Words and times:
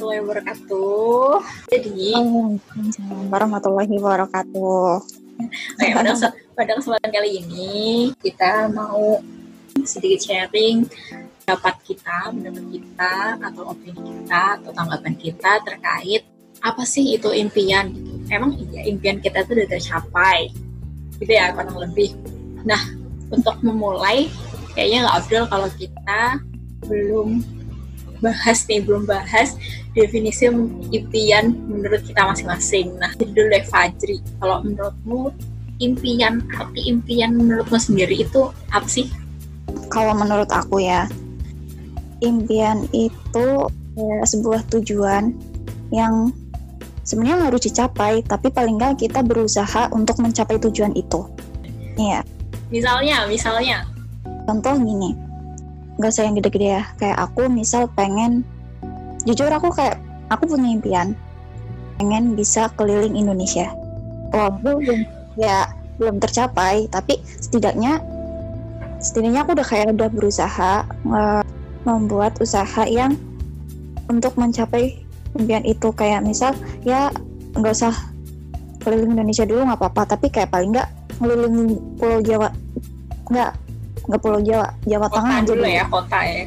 warahmatullahi 0.00 0.24
wabarakatuh. 0.24 1.32
Jadi, 1.68 2.08
Waalaikumsalam 2.16 3.24
warahmatullahi 3.28 3.94
wabarakatuh. 4.00 4.88
Oke, 5.76 5.86
pada, 5.92 6.12
pada 6.56 6.72
kesempatan 6.76 7.10
kali 7.12 7.30
ini 7.44 7.72
kita 8.24 8.72
mau 8.72 9.20
sedikit 9.84 10.20
sharing 10.24 10.88
pendapat 11.44 11.74
kita, 11.84 12.32
pendapat 12.32 12.64
kita, 12.72 13.14
atau 13.44 13.62
opini 13.72 14.00
kita, 14.00 14.42
atau 14.60 14.70
tanggapan 14.72 15.14
kita 15.20 15.52
terkait 15.68 16.22
apa 16.60 16.82
sih 16.84 17.16
itu 17.16 17.28
impian 17.32 17.92
gitu. 17.92 18.24
Emang 18.32 18.56
iya 18.56 18.88
impian 18.88 19.20
kita 19.20 19.44
itu 19.44 19.52
udah 19.52 19.68
tercapai, 19.68 20.48
gitu 21.20 21.32
ya 21.32 21.52
kurang 21.52 21.76
lebih. 21.76 22.16
Nah, 22.64 22.80
untuk 23.28 23.60
memulai, 23.60 24.32
kayaknya 24.72 25.08
nggak 25.08 25.16
afdol 25.24 25.44
kalau 25.48 25.68
kita 25.76 26.40
belum 26.88 27.44
bahas 28.20 28.68
nih, 28.68 28.84
belum 28.84 29.08
bahas 29.08 29.56
definisi 29.96 30.46
impian 30.94 31.54
menurut 31.66 32.02
kita 32.06 32.22
masing-masing. 32.26 32.94
Nah, 32.98 33.10
jadi 33.18 33.30
dulu 33.34 33.46
deh 33.50 33.64
Fajri, 33.66 34.16
kalau 34.38 34.62
menurutmu 34.62 35.34
impian, 35.82 36.44
arti 36.54 36.80
impian 36.86 37.34
menurutmu 37.34 37.78
sendiri 37.80 38.22
itu 38.22 38.52
apa 38.70 38.86
sih? 38.86 39.10
Kalau 39.90 40.14
menurut 40.14 40.50
aku 40.50 40.82
ya, 40.82 41.10
impian 42.22 42.86
itu 42.94 43.46
ya, 43.98 44.18
sebuah 44.26 44.66
tujuan 44.70 45.34
yang 45.90 46.30
sebenarnya 47.02 47.50
harus 47.50 47.62
dicapai, 47.66 48.22
tapi 48.22 48.52
paling 48.54 48.78
nggak 48.78 49.02
kita 49.02 49.24
berusaha 49.26 49.90
untuk 49.90 50.22
mencapai 50.22 50.62
tujuan 50.62 50.94
itu. 50.94 51.26
Iya, 51.98 52.22
Misalnya, 52.70 53.26
misalnya, 53.26 53.82
contoh 54.46 54.78
gini, 54.78 55.18
nggak 55.98 56.10
usah 56.14 56.22
yang 56.22 56.38
gede-gede 56.38 56.68
ya. 56.78 56.82
Kayak 57.02 57.18
aku 57.26 57.50
misal 57.50 57.90
pengen, 57.98 58.46
jujur 59.24 59.50
aku 59.52 59.72
kayak 59.74 60.00
aku 60.30 60.56
punya 60.56 60.68
impian, 60.72 61.12
pengen 62.00 62.38
bisa 62.38 62.70
keliling 62.78 63.18
Indonesia. 63.18 63.68
Walaupun 64.30 64.80
belum 64.86 65.00
ya 65.36 65.68
belum 66.00 66.22
tercapai, 66.22 66.88
tapi 66.88 67.20
setidaknya 67.26 68.00
setidaknya 69.00 69.44
aku 69.44 69.52
udah 69.56 69.66
kayak 69.66 69.92
udah 69.96 70.08
berusaha 70.08 70.72
eh, 70.88 71.42
membuat 71.84 72.36
usaha 72.40 72.84
yang 72.88 73.16
untuk 74.08 74.36
mencapai 74.38 75.02
impian 75.36 75.64
itu. 75.66 75.92
Kayak 75.92 76.24
misal 76.24 76.56
ya 76.86 77.12
nggak 77.58 77.74
usah 77.74 77.94
keliling 78.80 79.18
Indonesia 79.18 79.44
dulu 79.44 79.68
nggak 79.68 79.80
apa-apa. 79.80 80.16
Tapi 80.16 80.32
kayak 80.32 80.54
paling 80.54 80.72
nggak 80.72 80.88
ngeliling 81.20 81.76
Pulau 82.00 82.20
Jawa. 82.24 82.48
Nggak 83.28 83.50
nggak 84.08 84.20
Pulau 84.24 84.40
Jawa 84.40 84.72
Jawa 84.88 85.06
kota 85.06 85.18
Tengah 85.20 85.36
aja 85.36 85.46
dulu. 85.52 85.62
ya, 85.66 85.84
kota 85.86 86.18
ya. 86.24 86.44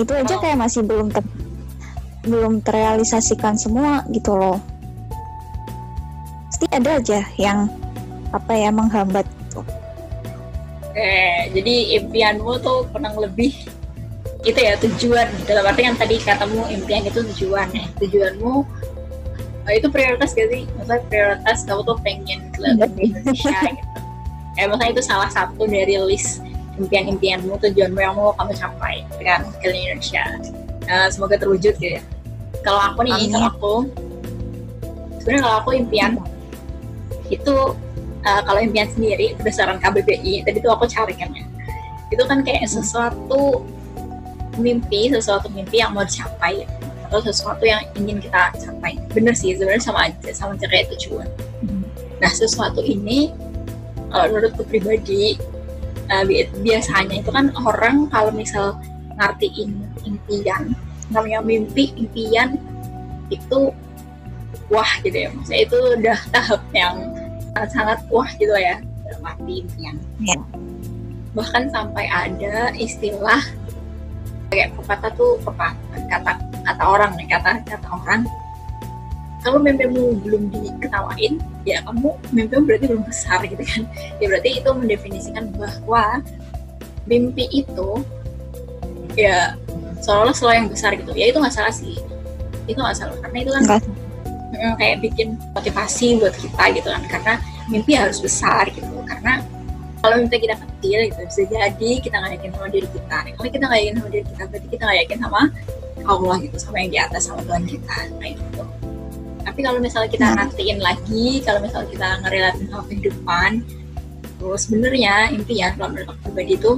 Itu 0.00 0.12
aja 0.16 0.34
kayak 0.40 0.58
masih 0.58 0.80
belum 0.84 1.12
ter- 1.12 1.36
belum 2.24 2.60
terrealisasikan 2.64 3.56
semua 3.56 4.04
gitu 4.12 4.36
loh. 4.36 4.58
Pasti 6.48 6.66
ada 6.72 7.00
aja 7.00 7.20
yang 7.40 7.68
apa 8.30 8.52
ya 8.52 8.70
menghambat 8.72 9.24
gitu. 9.46 9.60
Oke, 10.90 11.16
jadi 11.56 11.74
impianmu 12.02 12.60
tuh 12.60 12.84
kurang 12.92 13.16
lebih 13.16 13.54
itu 14.44 14.58
ya 14.58 14.76
tujuan. 14.80 15.28
Dalam 15.44 15.64
arti 15.68 15.82
yang 15.84 15.96
tadi 15.96 16.16
katamu 16.20 16.68
impian 16.68 17.04
itu 17.04 17.20
tujuan. 17.34 17.68
Ya 17.72 17.86
tujuanmu 18.00 18.64
eh, 19.68 19.74
itu 19.80 19.88
prioritas 19.88 20.32
gak 20.32 20.48
sih? 20.50 20.64
Maksudnya 20.76 21.00
prioritas 21.08 21.58
kamu 21.64 21.80
tuh 21.84 21.96
pengen 22.04 22.40
keliling 22.56 22.92
Indonesia 22.96 23.60
gitu. 23.76 23.88
Eh 24.58 24.66
maksudnya 24.66 24.92
itu 24.92 25.02
salah 25.06 25.30
satu 25.30 25.62
dari 25.64 25.94
list 26.04 26.42
impian-impianmu 26.80 27.60
tujuanmu 27.60 28.00
yang 28.00 28.14
mau 28.16 28.32
kamu 28.40 28.52
capai 28.56 29.04
dengan 29.20 29.44
keliling 29.60 29.92
Indonesia. 29.92 30.24
Eh, 30.88 31.08
semoga 31.12 31.36
terwujud 31.36 31.76
gitu 31.76 32.00
ya. 32.00 32.02
Kalau 32.64 32.80
aku 32.80 33.06
nih 33.06 33.14
Amin. 33.14 33.30
kalau 33.30 33.46
aku 33.52 33.74
sebenarnya 35.20 35.42
kalau 35.44 35.56
aku 35.62 35.70
impian 35.76 36.12
itu 37.28 37.56
eh, 38.24 38.40
kalau 38.42 38.60
impian 38.60 38.88
sendiri 38.90 39.36
berdasarkan 39.38 39.78
KBBI 39.78 40.48
tadi 40.48 40.58
tuh 40.58 40.72
aku 40.72 40.88
cari 40.88 41.14
kan 41.14 41.30
ya. 41.36 41.44
Itu 42.10 42.26
kan 42.26 42.42
kayak 42.42 42.66
sesuatu 42.66 43.62
mimpi 44.58 45.08
sesuatu 45.14 45.46
mimpi 45.52 45.78
yang 45.78 45.94
mau 45.94 46.02
dicapai 46.02 46.66
atau 47.06 47.20
sesuatu 47.22 47.62
yang 47.66 47.82
ingin 47.94 48.18
kita 48.18 48.54
capai. 48.54 48.98
Bener 49.14 49.34
sih 49.34 49.54
sebenarnya 49.54 49.82
sama 49.82 50.10
aja 50.10 50.30
sama 50.34 50.54
aja 50.58 50.66
kayak 50.66 50.90
tujuan. 50.96 51.28
Nah 52.18 52.30
sesuatu 52.30 52.82
ini 52.82 53.30
kalau 54.10 54.26
menurutku 54.34 54.66
pribadi 54.66 55.38
eh, 56.10 56.22
bi- 56.26 56.50
biasanya 56.60 57.14
itu 57.22 57.30
kan 57.30 57.54
orang 57.56 58.10
kalau 58.10 58.34
misal 58.34 58.74
ngartiin 59.16 59.70
impian 60.02 60.74
namanya 61.10 61.42
mimpi 61.42 61.90
impian 61.94 62.58
itu 63.30 63.70
wah 64.70 64.90
gitu 65.02 65.14
ya 65.14 65.28
maksudnya 65.34 65.60
itu 65.66 65.78
udah 65.98 66.18
tahap 66.34 66.62
yang 66.74 66.96
sangat-sangat 67.54 67.98
wah 68.10 68.30
gitu 68.38 68.50
lah 68.50 68.62
ya 68.62 68.76
dalam 69.06 69.22
arti 69.26 69.52
impian 69.62 69.96
Ya. 70.20 70.36
bahkan 71.34 71.70
sampai 71.70 72.06
ada 72.06 72.70
istilah 72.76 73.42
kayak 74.50 74.74
pepatah 74.74 75.10
tuh 75.14 75.38
pepatah 75.42 75.74
kata 76.10 76.32
kata 76.66 76.82
orang 76.84 77.14
nih 77.14 77.26
kata 77.30 77.62
kata 77.66 77.86
orang 77.88 78.26
kalau 79.40 79.58
mimpimu 79.58 80.20
belum 80.20 80.50
diketawain 80.52 81.38
ya 81.68 81.84
kamu 81.84 82.16
mimpimu 82.32 82.62
berarti 82.64 82.86
belum 82.88 83.04
besar 83.04 83.40
gitu 83.44 83.60
kan. 83.60 83.82
Ya 84.18 84.26
berarti 84.32 84.50
itu 84.60 84.70
mendefinisikan 84.70 85.44
bahwa 85.56 86.24
mimpi 87.04 87.44
itu 87.52 87.90
ya 89.18 89.56
seolah-olah 90.00 90.34
selalu 90.36 90.54
yang 90.56 90.68
besar 90.70 90.90
gitu. 90.96 91.12
Ya 91.12 91.26
itu 91.28 91.38
nggak 91.40 91.54
salah 91.54 91.74
sih. 91.74 92.00
Itu 92.64 92.78
nggak 92.80 92.96
salah 92.96 93.16
karena 93.20 93.38
itu 93.44 93.50
kan 93.52 93.62
Enggak. 93.64 93.82
kayak 94.76 94.96
bikin 95.04 95.28
motivasi 95.52 96.20
buat 96.20 96.34
kita 96.36 96.62
gitu 96.80 96.88
kan. 96.88 97.02
Karena 97.08 97.34
mimpi 97.68 97.92
harus 97.96 98.18
besar 98.20 98.68
gitu. 98.72 98.88
Karena 99.04 99.44
kalau 100.00 100.16
mimpi 100.16 100.40
kita 100.40 100.56
kecil 100.56 100.98
gitu 101.12 101.20
bisa 101.28 101.42
jadi 101.44 101.90
kita 102.00 102.14
nggak 102.16 102.32
yakin 102.40 102.50
sama 102.56 102.68
diri 102.72 102.88
kita. 102.88 103.16
Kalau 103.36 103.50
kita 103.52 103.64
nggak 103.68 103.80
yakin 103.84 103.94
sama 104.00 104.08
diri 104.08 104.24
kita 104.24 104.42
berarti 104.48 104.68
kita 104.72 104.82
nggak 104.88 104.98
yakin 105.04 105.18
sama 105.20 105.42
Allah 106.00 106.36
gitu 106.40 106.56
sama 106.56 106.76
yang 106.80 106.90
di 106.90 106.98
atas 106.98 107.22
sama 107.28 107.40
Tuhan 107.44 107.64
kita. 107.68 107.96
Kayak 108.16 108.34
gitu 108.40 108.64
tapi 109.60 109.76
kalau 109.76 109.84
misalnya 109.84 110.08
kita 110.08 110.24
Hmm. 110.24 110.36
ngertiin 110.40 110.78
lagi 110.80 111.28
kalau 111.44 111.60
misalnya 111.60 111.88
kita 111.92 112.08
ngerelatin 112.24 112.64
sama 112.72 112.84
kehidupan 112.88 113.50
terus 114.40 114.60
sebenarnya 114.64 115.14
impian 115.36 115.76
kalau 115.76 115.88
menurut 115.92 116.08
aku 116.16 116.20
pribadi 116.32 116.56
itu 116.56 116.70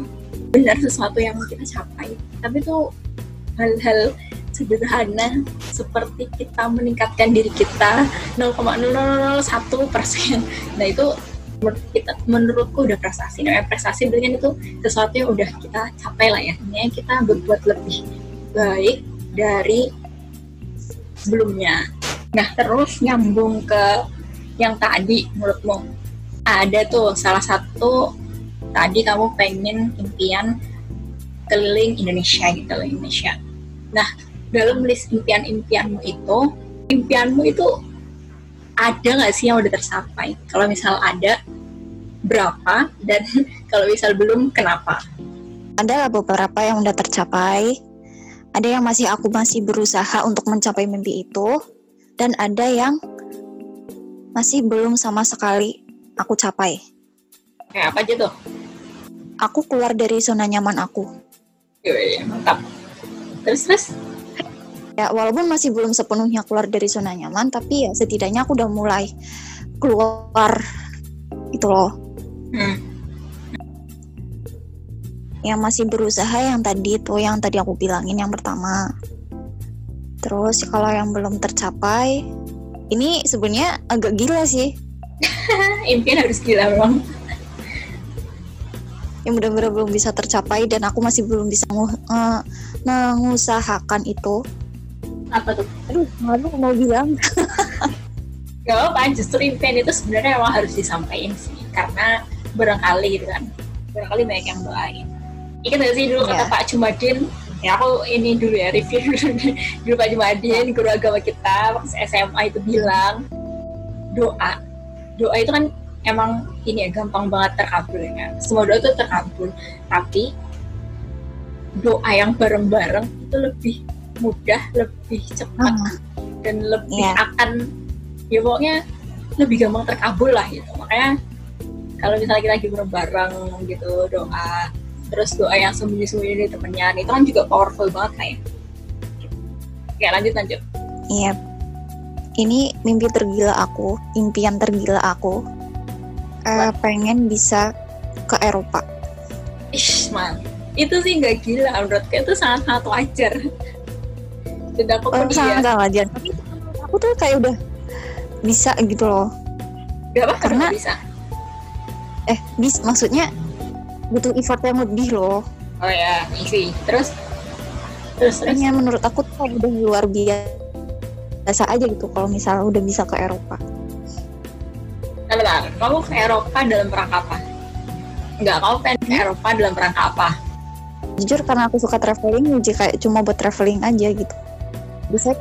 benar 0.51 0.75
sesuatu 0.83 1.23
yang 1.23 1.39
kita 1.47 1.63
capai. 1.63 2.19
Tapi 2.43 2.59
tuh 2.59 2.91
hal-hal 3.55 4.11
sederhana 4.51 5.47
seperti 5.71 6.27
kita 6.35 6.67
meningkatkan 6.75 7.31
diri 7.31 7.55
kita 7.55 8.03
0,001 8.35 9.87
persen. 9.87 10.43
Nah 10.75 10.91
itu 10.91 11.15
menurut 11.63 11.87
kita 11.95 12.19
menurutku 12.27 12.83
udah 12.83 12.99
prestasi. 12.99 13.47
Nah 13.47 13.63
prestasi 13.63 14.11
berarti 14.11 14.27
kan 14.27 14.35
itu 14.43 14.51
sesuatu 14.83 15.15
yang 15.15 15.31
udah 15.31 15.47
kita 15.63 15.87
capai 16.03 16.35
lah 16.35 16.43
ya. 16.43 16.59
Ini 16.59 16.91
kita 16.91 17.23
berbuat 17.31 17.63
lebih 17.63 18.03
baik 18.51 19.07
dari 19.39 19.87
sebelumnya 21.23 22.02
nah 22.33 22.49
terus 22.57 23.01
nyambung 23.05 23.65
ke 23.65 23.85
yang 24.57 24.77
tadi 24.81 25.29
menurutmu 25.37 25.85
ada 26.43 26.81
tuh 26.91 27.15
salah 27.15 27.41
satu 27.43 28.17
tadi 28.73 29.05
kamu 29.07 29.27
pengen 29.39 29.93
impian 30.01 30.59
keliling 31.47 32.01
Indonesia 32.01 32.49
gitu 32.51 32.67
keliling 32.67 32.99
Indonesia. 32.99 33.33
Nah 33.93 34.09
dalam 34.53 34.85
list 34.85 35.13
impian-impianmu 35.13 36.01
itu 36.03 36.39
impianmu 36.93 37.43
itu 37.49 37.67
ada 38.77 39.11
nggak 39.21 39.33
sih 39.37 39.53
yang 39.53 39.61
udah 39.61 39.71
tercapai? 39.71 40.35
Kalau 40.49 40.67
misal 40.67 40.97
ada 41.05 41.39
berapa? 42.25 42.89
Dan 43.05 43.23
kalau 43.71 43.85
misal 43.87 44.17
belum 44.17 44.51
kenapa? 44.51 45.05
Ada 45.77 46.09
beberapa 46.09 46.59
yang 46.65 46.81
udah 46.81 46.95
tercapai. 46.97 47.77
Ada 48.53 48.77
yang 48.77 48.85
masih 48.85 49.09
aku 49.09 49.33
masih 49.33 49.65
berusaha 49.65 50.21
untuk 50.29 50.45
mencapai 50.45 50.85
mimpi 50.85 51.25
itu 51.25 51.57
dan 52.17 52.37
ada 52.37 52.67
yang 52.69 52.97
masih 54.33 54.65
belum 54.65 54.97
sama 54.97 55.25
sekali 55.25 55.85
aku 56.17 56.37
capai. 56.37 56.81
Kayak 57.73 57.93
apa 57.93 57.99
aja 58.05 58.15
tuh? 58.29 58.33
Aku 59.41 59.65
keluar 59.65 59.97
dari 59.97 60.21
zona 60.21 60.45
nyaman 60.45 60.77
aku. 60.81 61.09
Yoi, 61.83 62.23
mantap. 62.29 62.63
Terus 63.43 63.63
terus? 63.67 63.85
Ya 64.93 65.09
walaupun 65.09 65.49
masih 65.49 65.73
belum 65.73 65.97
sepenuhnya 65.97 66.45
keluar 66.45 66.69
dari 66.69 66.85
zona 66.85 67.17
nyaman 67.17 67.49
tapi 67.49 67.89
ya 67.89 67.91
setidaknya 67.97 68.45
aku 68.45 68.55
udah 68.55 68.69
mulai 68.69 69.09
keluar 69.81 70.61
itu 71.51 71.67
loh. 71.69 71.93
Hmm. 72.53 72.77
yang 75.43 75.59
masih 75.59 75.91
berusaha 75.91 76.39
yang 76.39 76.63
tadi 76.63 77.03
itu 77.03 77.19
yang 77.19 77.43
tadi 77.43 77.59
aku 77.59 77.75
bilangin 77.75 78.15
yang 78.15 78.31
pertama 78.31 78.95
terus 80.23 80.63
kalau 80.71 80.89
yang 80.89 81.11
belum 81.11 81.43
tercapai 81.43 82.23
ini 82.95 83.27
sebenarnya 83.27 83.83
agak 83.91 84.15
gila 84.17 84.47
sih. 84.47 84.79
Impian 85.93 86.23
harus 86.23 86.39
gila 86.39 86.73
memang 86.73 87.03
yang 89.23 89.39
benar-benar 89.39 89.71
belum 89.71 89.91
bisa 89.91 90.11
tercapai 90.11 90.67
dan 90.67 90.83
aku 90.83 90.99
masih 90.99 91.23
belum 91.27 91.47
bisa 91.47 91.67
eh, 91.71 92.41
mengusahakan 92.83 94.03
itu. 94.07 94.43
Apa 95.31 95.57
tuh? 95.57 95.67
Aduh 95.91 96.07
malu 96.19 96.51
mau 96.59 96.75
bilang. 96.75 97.15
Gak 98.67 98.79
apa 98.79 99.11
justru 99.11 99.43
impian 99.43 99.75
itu 99.75 99.91
sebenarnya 99.91 100.39
emang 100.39 100.55
harus 100.55 100.79
disampaikan 100.79 101.35
sih 101.35 101.67
karena 101.75 102.23
barangkali 102.55 103.19
gitu 103.19 103.27
kan. 103.27 103.43
Barangkali 103.91 104.23
banyak 104.23 104.47
yang 104.47 104.61
doain. 104.63 105.07
Ingat 105.67 105.79
gak 105.83 105.95
sih 105.99 106.05
dulu 106.11 106.23
kata 106.27 106.47
Iya. 106.47 106.51
Pak 106.51 106.63
Jumadin 106.71 107.17
ya 107.63 107.79
aku 107.79 108.03
ini 108.11 108.35
dulu 108.35 108.59
ya 108.59 108.75
review 108.75 109.01
dulu, 109.07 109.27
dulu 109.87 109.95
Pak 109.95 110.09
Jumadin 110.11 110.67
guru 110.75 110.89
agama 110.91 111.19
kita 111.23 111.79
waktu 111.79 111.95
SMA 112.05 112.51
itu 112.51 112.59
bilang 112.61 113.25
doa. 114.13 114.59
Doa 115.17 115.37
itu 115.39 115.51
kan 115.55 115.71
emang 116.03 116.51
ini 116.67 116.85
ya 116.85 116.89
gampang 116.91 117.31
banget 117.31 117.63
terkabul 117.63 118.03
ya. 118.03 118.35
Semua 118.43 118.67
doa 118.67 118.77
itu 118.83 118.91
terkabul. 118.99 119.49
Tapi 119.87 120.35
doa 121.81 122.11
yang 122.13 122.35
bareng-bareng 122.37 123.07
itu 123.31 123.37
lebih 123.39 123.77
mudah 124.21 124.63
lebih 124.77 125.23
cepat 125.33 125.73
Ah, 125.73 125.95
dan 126.45 126.61
lebih 126.63 127.01
Iya. 127.01 127.15
akan 127.17 127.51
ya 128.29 128.39
pokoknya 128.45 128.75
lebih 129.41 129.57
gampang 129.65 129.85
terkabul 129.89 130.31
lah 130.35 130.47
gitu. 130.53 130.69
Makanya 130.77 131.17
kalau 131.97 132.19
misalnya 132.19 132.43
kita 132.43 132.55
lagi 132.59 132.67
bareng 132.91 133.35
gitu 133.71 133.91
doa 134.11 134.69
terus 135.13 135.37
doa 135.37 135.53
yang 135.53 135.77
sembunyi-sembunyi 135.77 136.35
di 136.41 136.47
temennya. 136.49 136.97
Itu 136.97 137.13
kan 137.13 137.23
juga 137.29 137.45
powerful 137.45 137.93
banget 137.93 138.13
kayak 138.17 138.37
Oke 139.93 140.07
lanjut 140.09 140.35
lanjut. 140.35 140.61
Iya. 141.13 141.33
Ini 142.33 142.73
mimpi 142.83 143.07
tergila 143.13 143.53
aku 143.61 144.01
impian 144.17 144.57
tergila 144.57 144.99
aku 145.05 145.45
eh, 146.49 146.73
pengen 146.81 147.29
bisa 147.29 147.77
ke 148.25 148.41
Eropa. 148.41 148.81
Ish, 149.71 150.09
man. 150.11 150.41
itu 150.73 151.05
sih 151.05 151.21
nggak 151.21 151.45
gila 151.45 151.85
menurutku 151.85 152.17
itu 152.17 152.33
sangat-sangat 152.33 152.85
wajar. 152.89 153.33
Dan 154.73 154.89
aku 154.89 155.07
oh, 155.13 155.21
pun 155.21 155.29
sangat 155.29 155.61
nggak 155.61 155.79
wajar. 155.85 156.07
Tapi 156.09 156.29
aku 156.81 156.95
tuh 156.97 157.13
kayak 157.21 157.37
udah 157.45 157.55
bisa 158.41 158.73
gitu 158.81 159.05
loh. 159.05 159.29
Gak 160.17 160.33
apa 160.33 160.35
karena- 160.41 160.73
karena 160.73 160.77
bisa. 160.77 160.93
Eh 162.25 162.39
bis 162.57 162.81
maksudnya 162.81 163.29
butuh 164.13 164.33
effort 164.37 164.61
yang 164.63 164.79
lebih 164.85 165.17
loh. 165.17 165.41
Oh 165.81 165.91
ya 165.91 166.29
isi 166.37 166.71
terus? 166.85 167.11
Terus 168.21 168.45
terus? 168.45 168.55
Makanya 168.55 168.71
menurut 168.77 169.03
aku 169.03 169.25
tuh 169.25 169.49
udah 169.49 169.73
luar 169.73 170.05
biasa 170.07 171.65
aja 171.67 171.85
gitu 171.89 172.07
kalau 172.13 172.29
misalnya 172.29 172.69
udah 172.69 172.83
bisa 172.85 173.03
ke 173.09 173.17
Eropa. 173.19 173.57
Bentar, 175.33 175.65
kamu 175.81 175.99
ke 176.05 176.13
Eropa 176.13 176.59
dalam 176.61 176.89
rangka 176.93 177.19
apa? 177.25 177.37
Enggak, 178.37 178.57
kamu 178.61 178.77
pengen 178.85 179.01
ke 179.01 179.15
Eropa 179.17 179.49
dalam 179.57 179.75
rangka 179.75 180.03
apa? 180.13 180.29
jujur 181.21 181.41
karena 181.45 181.69
aku 181.69 181.77
suka 181.77 182.01
traveling 182.01 182.63
jadi 182.63 182.73
kayak 182.73 182.95
cuma 183.03 183.21
buat 183.21 183.37
traveling 183.37 183.85
aja 183.85 184.09
gitu. 184.13 184.35
Bisa? 185.13 185.37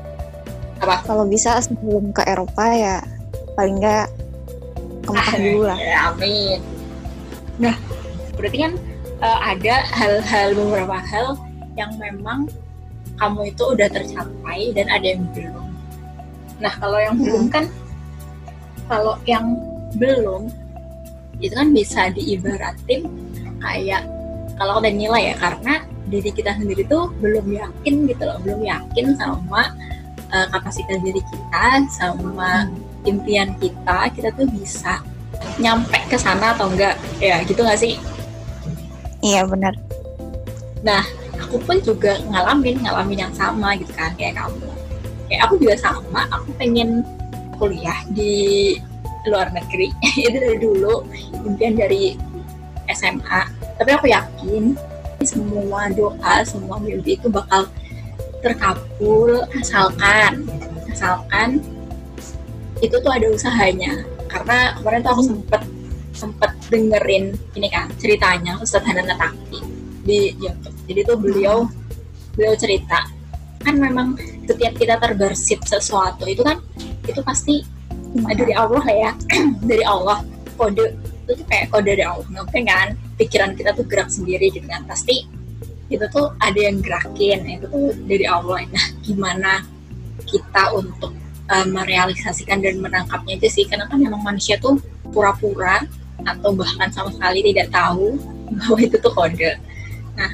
Apa? 0.81 1.05
kalau 1.05 1.29
bisa 1.29 1.61
sebelum 1.61 2.09
ke 2.09 2.25
Eropa 2.25 2.65
ya 2.73 3.05
paling 3.53 3.77
nggak 3.77 4.09
ke 5.05 5.09
Mekah 5.13 5.37
dulu 5.37 5.61
lah. 5.69 5.77
Ya, 5.93 5.97
amin. 6.09 6.59
Nah, 7.61 7.75
berarti 8.35 8.57
kan 8.67 8.73
eh, 9.21 9.39
ada 9.55 9.75
hal-hal 9.91 10.47
beberapa 10.55 10.97
hal 10.97 11.37
yang 11.75 11.91
memang 11.97 12.47
kamu 13.21 13.53
itu 13.53 13.63
udah 13.63 13.87
tercapai 13.91 14.73
dan 14.73 14.89
ada 14.89 15.05
yang 15.05 15.23
belum. 15.33 15.69
Nah, 16.61 16.73
kalau 16.77 16.97
yang 16.97 17.15
belum 17.21 17.43
kan, 17.53 17.65
kalau 18.89 19.15
yang 19.29 19.57
belum 19.97 20.49
itu 21.41 21.53
kan 21.57 21.73
bisa 21.73 22.13
diibaratin 22.13 23.09
kayak 23.61 24.05
kalau 24.61 24.77
udah 24.77 24.93
nilai 24.93 25.33
ya 25.33 25.35
karena 25.41 25.81
diri 26.05 26.29
kita 26.29 26.53
sendiri 26.53 26.85
tuh 26.85 27.09
belum 27.17 27.49
yakin 27.49 28.09
gitu 28.09 28.23
loh, 28.25 28.37
belum 28.41 28.61
yakin 28.61 29.17
sama 29.17 29.73
eh, 30.33 30.47
kapasitas 30.49 30.97
diri 31.01 31.21
kita, 31.21 31.65
sama 31.93 32.69
impian 33.05 33.53
kita, 33.57 34.09
kita 34.13 34.29
tuh 34.37 34.45
bisa 34.53 35.01
nyampe 35.57 35.97
ke 36.09 36.17
sana 36.17 36.53
atau 36.53 36.69
enggak. 36.69 36.97
Ya 37.17 37.41
gitu 37.45 37.65
nggak 37.65 37.79
sih 37.81 37.97
iya 39.21 39.41
benar. 39.45 39.73
Aku 41.41 41.57
pun 41.61 41.77
juga 41.81 42.17
ngalamin 42.29 42.81
ngalamin 42.81 43.27
yang 43.27 43.33
sama 43.35 43.77
gitu 43.77 43.91
kan 43.93 44.13
kayak 44.17 44.37
kamu. 44.37 44.69
Kayak 45.29 45.41
aku 45.47 45.53
juga 45.61 45.75
sama 45.79 46.21
aku 46.29 46.49
pengen 46.57 47.05
kuliah 47.57 47.97
di 48.11 48.75
luar 49.29 49.53
negeri 49.53 49.93
itu 50.27 50.33
dari 50.33 50.57
dulu 50.57 51.05
impian 51.45 51.77
dari 51.77 52.17
SMA 52.89 53.41
tapi 53.77 53.93
aku 53.93 54.09
yakin 54.09 54.73
semua 55.21 55.93
doa 55.93 56.41
semua 56.41 56.81
mimpi 56.81 57.21
itu 57.21 57.29
bakal 57.29 57.69
terkabul 58.41 59.45
asalkan 59.53 60.49
asalkan 60.89 61.61
itu 62.81 62.97
tuh 62.97 63.11
ada 63.13 63.27
usahanya. 63.29 64.03
Karena 64.27 64.75
kemarin 64.81 64.99
tuh 65.05 65.11
aku 65.13 65.23
sempet 65.23 65.61
sempet 66.11 66.51
dengerin 66.69 67.35
ini 67.55 67.67
kan 67.71 67.87
ceritanya 67.97 68.59
Ustadz 68.59 68.87
Hanan 68.87 69.07
Nataki 69.07 69.59
di 70.03 70.35
YouTube. 70.37 70.75
Jadi 70.87 70.99
tuh 71.07 71.17
beliau 71.17 71.57
beliau 72.35 72.55
cerita 72.55 73.07
kan 73.61 73.77
memang 73.77 74.17
setiap 74.49 74.73
kita 74.73 74.97
terbersit 74.97 75.61
sesuatu 75.67 76.25
itu 76.25 76.41
kan 76.41 76.57
itu 77.05 77.21
pasti 77.21 77.61
dari 78.33 78.53
Allah 78.57 78.81
lah 78.81 78.95
ya 79.09 79.11
dari 79.69 79.83
Allah. 79.85 80.23
Kode 80.59 80.93
itu 81.25 81.31
tuh 81.41 81.45
kayak 81.47 81.71
kode 81.71 81.95
dari 81.95 82.03
Allah 82.05 82.27
mungkin 82.27 82.63
kan? 82.67 82.87
Pikiran 83.17 83.53
kita 83.55 83.71
tuh 83.77 83.85
gerak 83.87 84.09
sendiri 84.11 84.51
gitu 84.51 84.65
kan. 84.67 84.83
Pasti 84.85 85.25
itu 85.91 86.05
tuh 86.07 86.31
ada 86.39 86.59
yang 86.59 86.79
gerakin 86.79 87.39
itu 87.47 87.65
tuh 87.67 87.95
dari 88.05 88.25
Allah. 88.27 88.65
Nah 88.67 88.85
gimana 89.03 89.51
kita 90.27 90.75
untuk 90.75 91.13
eh, 91.49 91.67
merealisasikan 91.67 92.59
dan 92.59 92.81
menangkapnya 92.81 93.39
itu 93.39 93.47
sih? 93.61 93.63
Karena 93.69 93.87
kan 93.87 94.01
memang 94.01 94.21
manusia 94.21 94.59
tuh 94.59 94.81
pura-pura 95.11 95.83
atau 96.25 96.53
bahkan 96.53 96.89
sama 96.93 97.09
sekali 97.13 97.39
tidak 97.53 97.73
tahu 97.73 98.17
bahwa 98.51 98.77
itu 98.77 98.95
tuh 98.99 99.13
kode. 99.13 99.51
Nah 100.17 100.31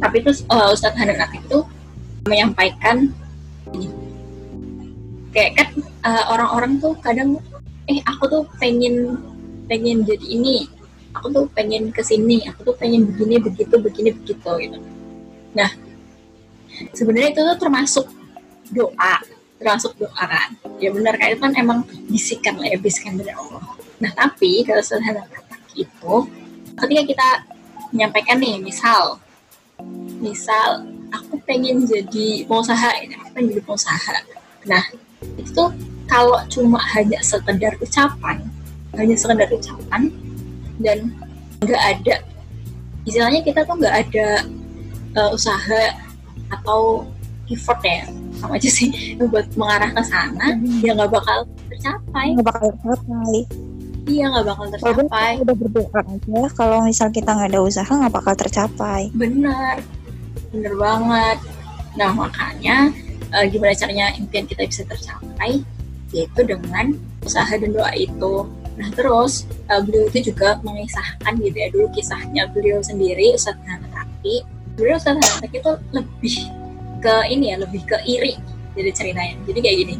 tapi 0.00 0.16
terus 0.24 0.42
eh, 0.48 0.74
Ustadz 0.74 0.98
Hanan 0.98 1.30
itu 1.34 1.58
menyampaikan 2.26 3.12
kayak 5.30 5.52
kan 5.58 5.68
eh, 5.82 6.24
orang-orang 6.30 6.78
tuh 6.82 6.94
kadang 6.98 7.38
eh 7.86 8.00
aku 8.08 8.24
tuh 8.26 8.42
pengen 8.58 9.20
pengen 9.68 10.04
jadi 10.04 10.24
ini 10.24 10.68
aku 11.14 11.30
tuh 11.30 11.44
pengen 11.52 11.92
ke 11.94 12.02
sini 12.02 12.42
aku 12.48 12.72
tuh 12.72 12.76
pengen 12.76 13.06
begini 13.06 13.38
begitu 13.38 13.74
begini 13.78 14.10
begitu 14.16 14.50
gitu. 14.60 14.78
Nah 15.54 15.70
sebenarnya 16.90 17.30
itu 17.36 17.40
tuh 17.44 17.58
termasuk 17.60 18.06
doa 18.72 19.14
termasuk 19.60 19.94
doa 20.00 20.24
kan? 20.24 20.50
Ya 20.82 20.90
benar 20.90 21.14
kan 21.14 21.32
itu 21.32 21.40
kan 21.40 21.54
emang 21.54 21.86
bisikan 22.10 22.58
lah 22.58 22.66
ya 22.66 22.78
bisikan 22.80 23.14
dari 23.14 23.30
Allah 23.30 23.73
nah 24.04 24.12
tapi 24.12 24.60
kalau 24.68 24.84
sederhana 24.84 25.24
kata 25.32 25.56
itu 25.72 26.14
ketika 26.76 27.02
kita 27.08 27.28
menyampaikan 27.96 28.36
nih 28.36 28.60
misal 28.60 29.16
misal 30.20 30.84
aku 31.14 31.40
pengen 31.48 31.88
jadi 31.88 32.44
pengusaha 32.44 32.90
ini 33.00 33.14
aku 33.16 33.28
pengen 33.32 33.46
jadi 33.54 33.62
pengusaha. 33.64 34.12
Nah 34.66 34.84
itu 35.40 35.50
tuh 35.54 35.70
kalau 36.10 36.36
cuma 36.52 36.76
hanya 36.92 37.16
sekedar 37.24 37.78
ucapan 37.80 38.44
hanya 38.94 39.16
sekedar 39.16 39.48
ucapan 39.50 40.12
dan 40.78 41.10
nggak 41.64 41.80
ada 41.80 42.16
istilahnya 43.08 43.40
kita 43.40 43.64
tuh 43.64 43.78
nggak 43.80 43.96
ada 44.06 44.28
uh, 45.16 45.30
usaha 45.32 45.96
atau 46.52 47.08
effort 47.48 47.80
ya 47.82 48.04
sama 48.36 48.56
aja 48.60 48.70
sih 48.70 48.90
buat 49.32 49.48
mengarah 49.56 49.90
ke 49.92 50.02
sana 50.04 50.60
ya 50.82 50.92
nggak 50.92 51.12
bakal 51.12 51.48
tercapai. 51.70 52.36
Nggak 52.36 52.46
bakal 52.52 52.68
tercapai 52.74 53.38
iya 54.04 54.24
nggak 54.28 54.46
bakal 54.46 54.66
tercapai. 54.68 55.32
udah 55.40 55.56
berdoa 55.56 56.00
aja 56.00 56.40
kalau 56.54 56.78
misal 56.84 57.08
kita 57.08 57.30
nggak 57.32 57.50
ada 57.52 57.60
usaha 57.64 57.88
nggak 57.88 58.14
bakal 58.14 58.34
tercapai. 58.36 59.08
Benar. 59.16 59.80
Bener 60.52 60.74
banget. 60.76 61.38
Nah 61.96 62.10
makanya 62.12 62.92
eh, 63.32 63.44
gimana 63.48 63.74
caranya 63.74 64.06
impian 64.16 64.44
kita 64.44 64.62
bisa 64.68 64.82
tercapai? 64.84 65.64
Yaitu 66.14 66.40
dengan 66.46 66.94
usaha 67.24 67.50
dan 67.50 67.70
doa 67.72 67.90
itu. 67.96 68.46
Nah 68.76 68.88
terus 68.92 69.48
eh, 69.70 69.80
beliau 69.80 70.06
itu 70.12 70.34
juga 70.34 70.60
mengisahkan 70.62 71.32
gitu 71.40 71.56
ya 71.56 71.68
dulu 71.72 71.86
kisahnya 71.94 72.50
beliau 72.52 72.82
sendiri 72.84 73.34
Ustadz 73.34 73.64
Hanataki 73.64 74.44
beliau 74.74 74.98
Ustadz 74.98 75.22
Hanataki 75.22 75.58
itu 75.62 75.72
lebih 75.94 76.36
ke 77.04 77.14
ini 77.30 77.52
ya 77.52 77.56
lebih 77.60 77.82
ke 77.88 77.98
iri 78.04 78.36
jadi 78.74 78.90
ceritanya. 78.90 79.34
Jadi 79.46 79.58
kayak 79.62 79.76
gini 79.86 79.94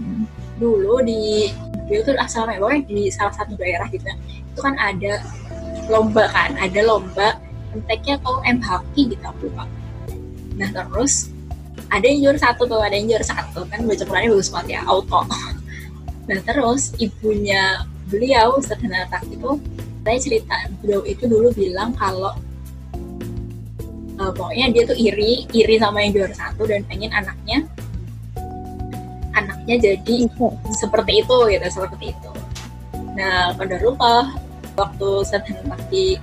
dulu 0.54 1.02
di 1.02 1.50
beliau 1.86 2.02
tuh 2.04 2.14
asalnya 2.16 2.60
pokoknya 2.60 2.82
di 2.88 3.00
salah 3.12 3.34
satu 3.34 3.52
daerah 3.56 3.88
gitu. 3.92 4.06
Itu 4.52 4.60
kan 4.60 4.74
ada 4.80 5.20
lomba 5.88 6.24
kan 6.32 6.56
ada 6.56 6.80
lomba 6.80 7.36
MTK 7.74 8.22
atau 8.22 8.40
MHQ 8.46 8.94
gitu 9.12 9.24
aku 9.24 9.50
lupa. 9.50 9.64
Nah 10.56 10.68
terus 10.70 11.28
ada 11.90 12.06
yang 12.06 12.30
juara 12.30 12.40
satu 12.40 12.64
tuh 12.64 12.80
ada 12.80 12.94
yang 12.94 13.10
juara 13.10 13.26
satu. 13.26 13.66
Kan 13.68 13.84
baca 13.84 14.04
Qurannya 14.06 14.30
bagus 14.32 14.50
banget 14.50 14.68
ya 14.78 14.82
auto. 14.88 15.22
Nah 16.24 16.40
terus 16.40 16.96
ibunya 16.96 17.84
beliau 18.08 18.56
Ustadz 18.56 18.80
Hanatak 18.80 19.28
itu 19.28 19.60
saya 20.04 20.18
cerita 20.20 20.56
beliau 20.80 21.04
itu 21.04 21.24
dulu 21.28 21.52
bilang 21.52 21.92
kalau 21.96 22.32
eh, 24.20 24.32
pokoknya 24.32 24.72
dia 24.72 24.82
tuh 24.88 24.96
iri 24.96 25.44
iri 25.52 25.76
sama 25.76 26.00
yang 26.00 26.16
juara 26.16 26.32
satu 26.32 26.64
dan 26.64 26.80
pengen 26.88 27.12
anaknya 27.12 27.68
ya 29.66 29.76
jadi 29.80 30.16
seperti 30.70 31.24
itu 31.24 31.36
gitu 31.50 31.66
seperti 31.66 32.14
itu. 32.14 32.30
Nah 33.18 33.54
pada 33.54 33.76
lupa 33.82 34.30
waktu 34.78 35.08
sedang 35.26 35.66
lagi 35.66 36.18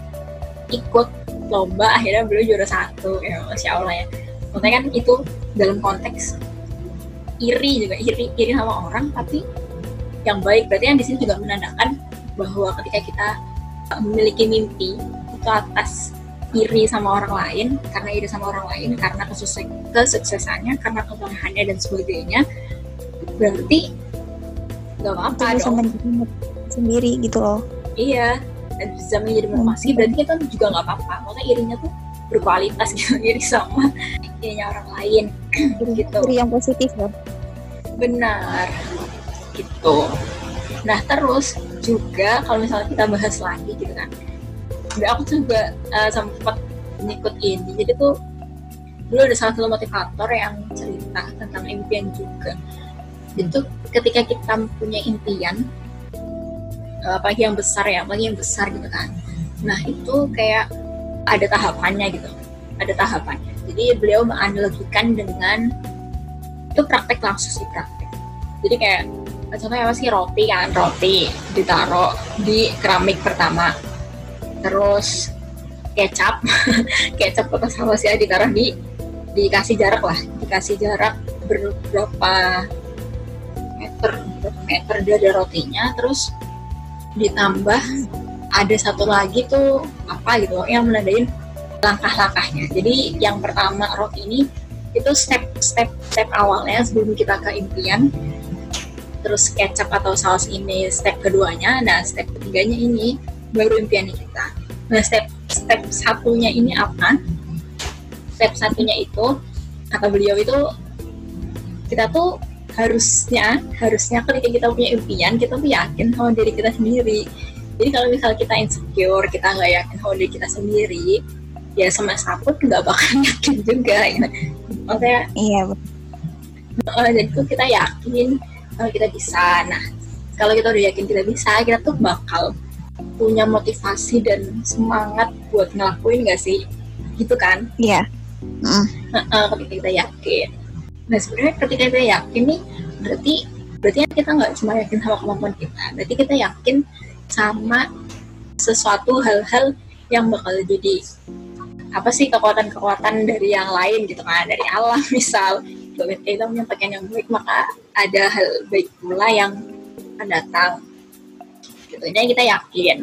ikut 0.71 1.07
lomba 1.51 1.99
akhirnya 1.99 2.23
beliau 2.23 2.55
juara 2.55 2.67
satu 2.67 3.19
ya 3.23 3.43
masya 3.47 3.79
allah 3.79 3.93
ya. 3.93 4.05
Maksudnya 4.51 4.71
kan 4.79 4.83
itu 4.91 5.13
dalam 5.55 5.77
konteks 5.83 6.39
iri 7.41 7.87
juga 7.87 7.97
iri 7.97 8.29
iri 8.37 8.53
sama 8.53 8.87
orang 8.87 9.09
tapi 9.11 9.41
yang 10.21 10.39
baik 10.45 10.69
berarti 10.69 10.85
yang 10.85 10.99
di 11.01 11.05
sini 11.05 11.17
juga 11.25 11.41
menandakan 11.41 11.97
bahwa 12.37 12.69
ketika 12.79 12.99
kita 13.09 13.27
memiliki 14.05 14.45
mimpi 14.45 14.95
itu 15.33 15.49
atas 15.49 16.13
iri 16.53 16.85
sama 16.85 17.23
orang 17.23 17.33
lain 17.33 17.67
karena 17.89 18.09
iri 18.13 18.27
sama 18.29 18.51
orang 18.53 18.67
lain 18.69 18.89
karena 18.99 19.23
kesuksesannya 19.25 20.73
karena 20.79 21.01
kemarahannya 21.07 21.63
dan 21.73 21.77
sebagainya 21.79 22.45
berarti 23.41 23.89
nggak 25.01 25.13
apa-apa 25.17 25.45
dong. 25.57 25.77
sendiri 26.69 27.17
gitu 27.25 27.41
loh. 27.41 27.65
Iya 27.97 28.37
dan 28.77 28.97
bisa 28.97 29.17
menjadi 29.21 29.47
motivasi 29.49 29.87
hmm. 29.91 29.95
berarti 29.97 30.15
kita 30.21 30.33
juga 30.53 30.65
nggak 30.77 30.85
apa-apa. 30.85 31.13
Maksudnya 31.25 31.43
irinya 31.49 31.75
tuh 31.81 31.91
berkualitas 32.29 32.89
gitu 32.97 33.17
iri 33.17 33.41
sama 33.41 33.89
irinya 34.39 34.65
orang 34.77 34.87
lain. 35.01 35.25
Gitu. 35.97 36.17
iri 36.29 36.35
yang 36.37 36.49
positif 36.53 36.93
ya 36.93 37.09
benar. 37.97 38.69
Gitu. 39.57 39.97
Nah 40.85 40.99
terus 41.09 41.57
juga 41.81 42.45
kalau 42.45 42.61
misalnya 42.61 42.87
kita 42.93 43.03
bahas 43.09 43.35
lagi 43.41 43.73
gitu 43.73 43.93
kan 43.97 44.09
aku 45.01 45.21
juga 45.25 45.73
uh, 45.91 46.09
sempat 46.13 46.55
ngikutin. 47.01 47.57
Jadi 47.77 47.91
tuh 47.97 48.17
dulu 49.11 49.21
ada 49.27 49.35
salah 49.35 49.53
satu 49.55 49.67
motivator 49.67 50.29
yang 50.31 50.55
cerita 50.71 51.21
tentang 51.35 51.63
impian 51.67 52.07
juga 52.15 52.55
itu 53.39 53.59
ketika 53.91 54.27
kita 54.27 54.53
punya 54.75 54.99
impian 55.07 55.63
uh, 57.05 57.19
apalagi 57.19 57.47
yang 57.47 57.55
besar 57.55 57.87
ya 57.87 58.03
apalagi 58.03 58.31
yang 58.31 58.37
besar 58.37 58.67
gitu 58.71 58.87
kan. 58.91 59.11
Nah 59.63 59.79
itu 59.87 60.15
kayak 60.35 60.71
ada 61.29 61.45
tahapannya 61.47 62.07
gitu. 62.17 62.29
Ada 62.81 62.97
tahapannya 62.97 63.51
jadi 63.71 63.95
beliau 63.97 64.21
menganalogikan 64.25 65.13
dengan 65.13 65.69
itu 66.71 66.81
praktek 66.87 67.19
langsung 67.21 67.61
sih 67.61 67.67
praktek. 67.71 68.09
Jadi 68.65 68.75
kayak 68.77 69.01
contohnya 69.57 69.83
apa 69.87 69.93
sih? 69.95 70.07
Roti 70.09 70.43
kan 70.47 70.69
roti 70.71 71.15
ditaruh 71.53 72.11
di 72.41 72.71
keramik 72.79 73.19
pertama. 73.21 73.75
Terus 74.61 75.31
kecap 75.95 76.39
kecap 77.19 77.51
atau 77.51 77.69
saus 77.69 78.03
ya 78.03 78.15
ditaruh 78.15 78.49
di 78.49 78.73
dikasih 79.35 79.77
jarak 79.77 80.01
lah. 80.01 80.19
Dikasih 80.43 80.75
jarak 80.79 81.15
berapa 81.47 82.65
meter 84.01 84.51
meter 84.65 84.97
dari 85.05 85.27
rotinya 85.29 85.93
terus 85.93 86.33
ditambah 87.13 87.81
ada 88.51 88.75
satu 88.75 89.05
lagi 89.05 89.45
tuh 89.45 89.85
apa 90.09 90.41
gitu 90.41 90.65
yang 90.67 90.89
menandain 90.89 91.29
langkah-langkahnya. 91.81 92.69
Jadi 92.71 93.17
yang 93.17 93.41
pertama 93.41 93.89
roti 93.97 94.25
ini 94.25 94.39
itu 94.91 95.11
step 95.15 95.45
step 95.63 95.87
step 96.03 96.27
awalnya 96.35 96.83
sebelum 96.83 97.15
kita 97.15 97.39
ke 97.39 97.57
impian 97.57 98.11
terus 99.21 99.53
kecap 99.53 99.87
atau 99.93 100.17
saus 100.17 100.49
ini 100.49 100.89
step 100.91 101.21
keduanya. 101.21 101.79
Nah 101.81 102.03
step 102.03 102.27
ketiganya 102.37 102.75
ini 102.75 103.07
baru 103.53 103.81
impian 103.81 104.09
kita. 104.11 104.45
Nah 104.91 105.01
step 105.01 105.29
step 105.47 105.81
satunya 105.89 106.51
ini 106.51 106.75
apa? 106.75 107.17
Step 108.35 108.57
satunya 108.57 108.99
itu 108.99 109.37
kata 109.91 110.07
beliau 110.09 110.35
itu 110.39 110.55
kita 111.87 112.07
tuh 112.11 112.39
harusnya 112.75 113.59
harusnya 113.77 114.23
ketika 114.23 114.47
kita 114.47 114.67
punya 114.71 114.89
impian 114.95 115.33
kita 115.35 115.53
tuh 115.59 115.69
yakin 115.69 116.07
sama 116.15 116.31
diri 116.31 116.51
kita 116.55 116.69
sendiri. 116.71 117.21
Jadi 117.81 117.89
kalau 117.89 118.07
misal 118.13 118.31
kita 118.37 118.53
insecure 118.55 119.25
kita 119.27 119.47
nggak 119.51 119.71
yakin 119.81 119.95
sama 119.99 120.13
diri 120.15 120.29
kita 120.29 120.47
sendiri 120.47 121.07
ya 121.79 121.87
semesta 121.87 122.35
pun 122.43 122.53
nggak 122.59 122.83
bakal 122.83 123.11
yakin 123.27 123.55
juga 123.63 123.99
ya. 124.07 124.27
Maksudnya 124.87 125.21
iya 125.35 125.61
uh, 126.87 127.09
jadi 127.11 127.29
tuh 127.31 127.45
kita 127.47 127.65
yakin 127.67 128.39
kalau 128.77 128.89
kita 128.91 129.07
bisa. 129.11 129.45
Nah 129.67 129.81
kalau 130.39 130.53
kita 130.57 130.67
udah 130.73 130.83
yakin 130.89 131.05
kita 131.05 131.21
bisa 131.27 131.51
kita 131.61 131.77
tuh 131.83 131.95
bakal 131.99 132.55
punya 133.17 133.45
motivasi 133.45 134.21
dan 134.25 134.41
semangat 134.65 135.29
buat 135.53 135.69
ngelakuin 135.73 136.25
gak 136.25 136.41
sih? 136.41 136.65
Gitu 137.17 137.33
kan? 137.37 137.69
Iya. 137.77 138.05
Yeah. 138.61 138.85
mm. 139.21 139.29
uh, 139.29 139.45
ketika 139.53 139.73
kita 139.85 139.91
yakin 140.01 140.60
nah 141.11 141.19
sebenarnya 141.19 141.53
ketika 141.59 141.91
kita 141.91 142.01
yakin 142.07 142.43
nih 142.47 142.61
berarti 143.03 143.35
berarti 143.83 143.99
kita 144.15 144.29
nggak 144.31 144.51
cuma 144.55 144.71
yakin 144.79 144.97
sama 145.03 145.15
kemampuan 145.19 145.53
kita 145.59 145.83
berarti 145.91 146.13
kita 146.15 146.33
yakin 146.39 146.75
sama 147.27 147.91
sesuatu 148.55 149.19
hal-hal 149.19 149.75
yang 150.07 150.31
bakal 150.31 150.55
jadi 150.63 151.03
apa 151.91 152.07
sih 152.11 152.31
kekuatan-kekuatan 152.31 153.27
dari 153.27 153.51
yang 153.51 153.67
lain 153.67 154.07
gitu 154.07 154.23
kan 154.23 154.47
dari 154.47 154.63
alam 154.71 154.99
misal. 155.15 155.63
Kita 156.01 156.49
menyampaikan 156.49 156.89
yang 156.97 157.03
baik 157.11 157.29
maka 157.29 157.67
ada 157.93 158.23
hal 158.31 158.65
baik 158.73 158.89
pula 158.97 159.27
yang 159.29 159.53
akan 160.17 160.27
datang. 160.31 160.71
Gitu. 161.91 162.01
Ini 162.01 162.31
kita 162.31 162.43
yakin. 162.47 162.97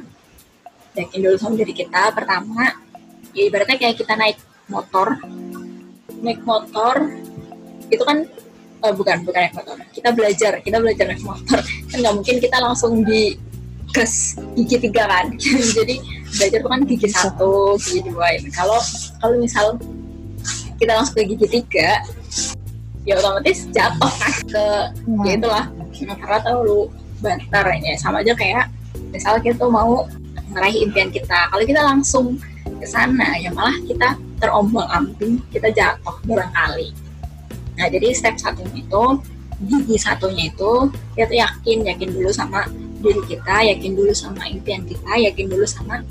Yakin 0.97 1.19
dulu 1.23 1.37
sama 1.39 1.55
diri 1.61 1.77
kita 1.77 2.11
pertama 2.11 2.75
ya 3.37 3.47
ibaratnya 3.47 3.77
kayak 3.79 4.03
kita 4.03 4.19
naik 4.19 4.41
motor. 4.67 5.21
Naik 6.25 6.43
motor 6.43 7.13
itu 7.89 8.03
kan 8.05 8.25
oh, 8.85 8.93
bukan 8.95 9.25
bukan 9.25 9.41
naik 9.49 9.55
motor 9.57 9.77
kita 9.91 10.09
belajar 10.15 10.53
kita 10.63 10.77
belajar 10.79 11.05
naik 11.11 11.23
motor. 11.25 11.59
Kan 11.91 11.97
nggak 12.05 12.15
mungkin 12.15 12.37
kita 12.39 12.57
langsung 12.61 13.03
di 13.03 13.37
gas 13.93 14.37
gigi 14.55 14.77
tiga 14.89 15.09
kan? 15.09 15.27
Jadi 15.79 15.97
belajar 16.39 16.59
tuh 16.61 16.71
kan 16.71 16.81
gigi 16.85 17.09
satu 17.09 17.53
gigi 17.81 18.01
dua. 18.07 18.37
Kalau 18.53 18.81
kalau 19.19 19.35
misal 19.41 19.81
kita 20.79 20.95
langsung 20.95 21.17
ke 21.19 21.25
gigi 21.35 21.47
tiga 21.61 22.05
ya 23.09 23.17
otomatis 23.17 23.65
jatuh 23.73 24.13
kan 24.21 24.35
ke 24.45 24.65
hmm. 25.09 25.25
ya 25.25 25.33
itulah 25.41 25.65
karena 25.97 26.39
terlalu 26.45 26.93
bantar 27.25 27.67
ya 27.81 27.97
sama 27.99 28.21
aja 28.21 28.37
kayak 28.37 28.69
misalnya 29.11 29.41
kita 29.43 29.65
mau 29.67 30.07
meraih 30.53 30.85
impian 30.85 31.09
kita. 31.09 31.49
Kalau 31.51 31.65
kita 31.65 31.83
langsung 31.83 32.37
ke 32.79 32.87
sana 32.87 33.35
ya 33.41 33.51
malah 33.51 33.75
kita 33.89 34.15
terombang 34.39 34.87
ambing 34.93 35.43
kita 35.51 35.73
jatuh 35.75 36.15
barangkali 36.29 37.08
nah 37.79 37.87
jadi 37.87 38.11
step 38.11 38.37
satunya 38.43 38.83
itu 38.83 39.05
gigi 39.71 39.97
satunya 39.99 40.51
itu 40.51 40.73
kita 41.15 41.35
yakin 41.35 41.79
yakin 41.87 42.09
dulu 42.11 42.31
sama 42.35 42.67
diri 42.99 43.23
kita 43.31 43.63
yakin 43.75 43.95
dulu 43.95 44.11
sama 44.11 44.43
impian 44.51 44.83
kita 44.83 45.13
yakin 45.31 45.47
dulu 45.47 45.63
sama 45.63 46.03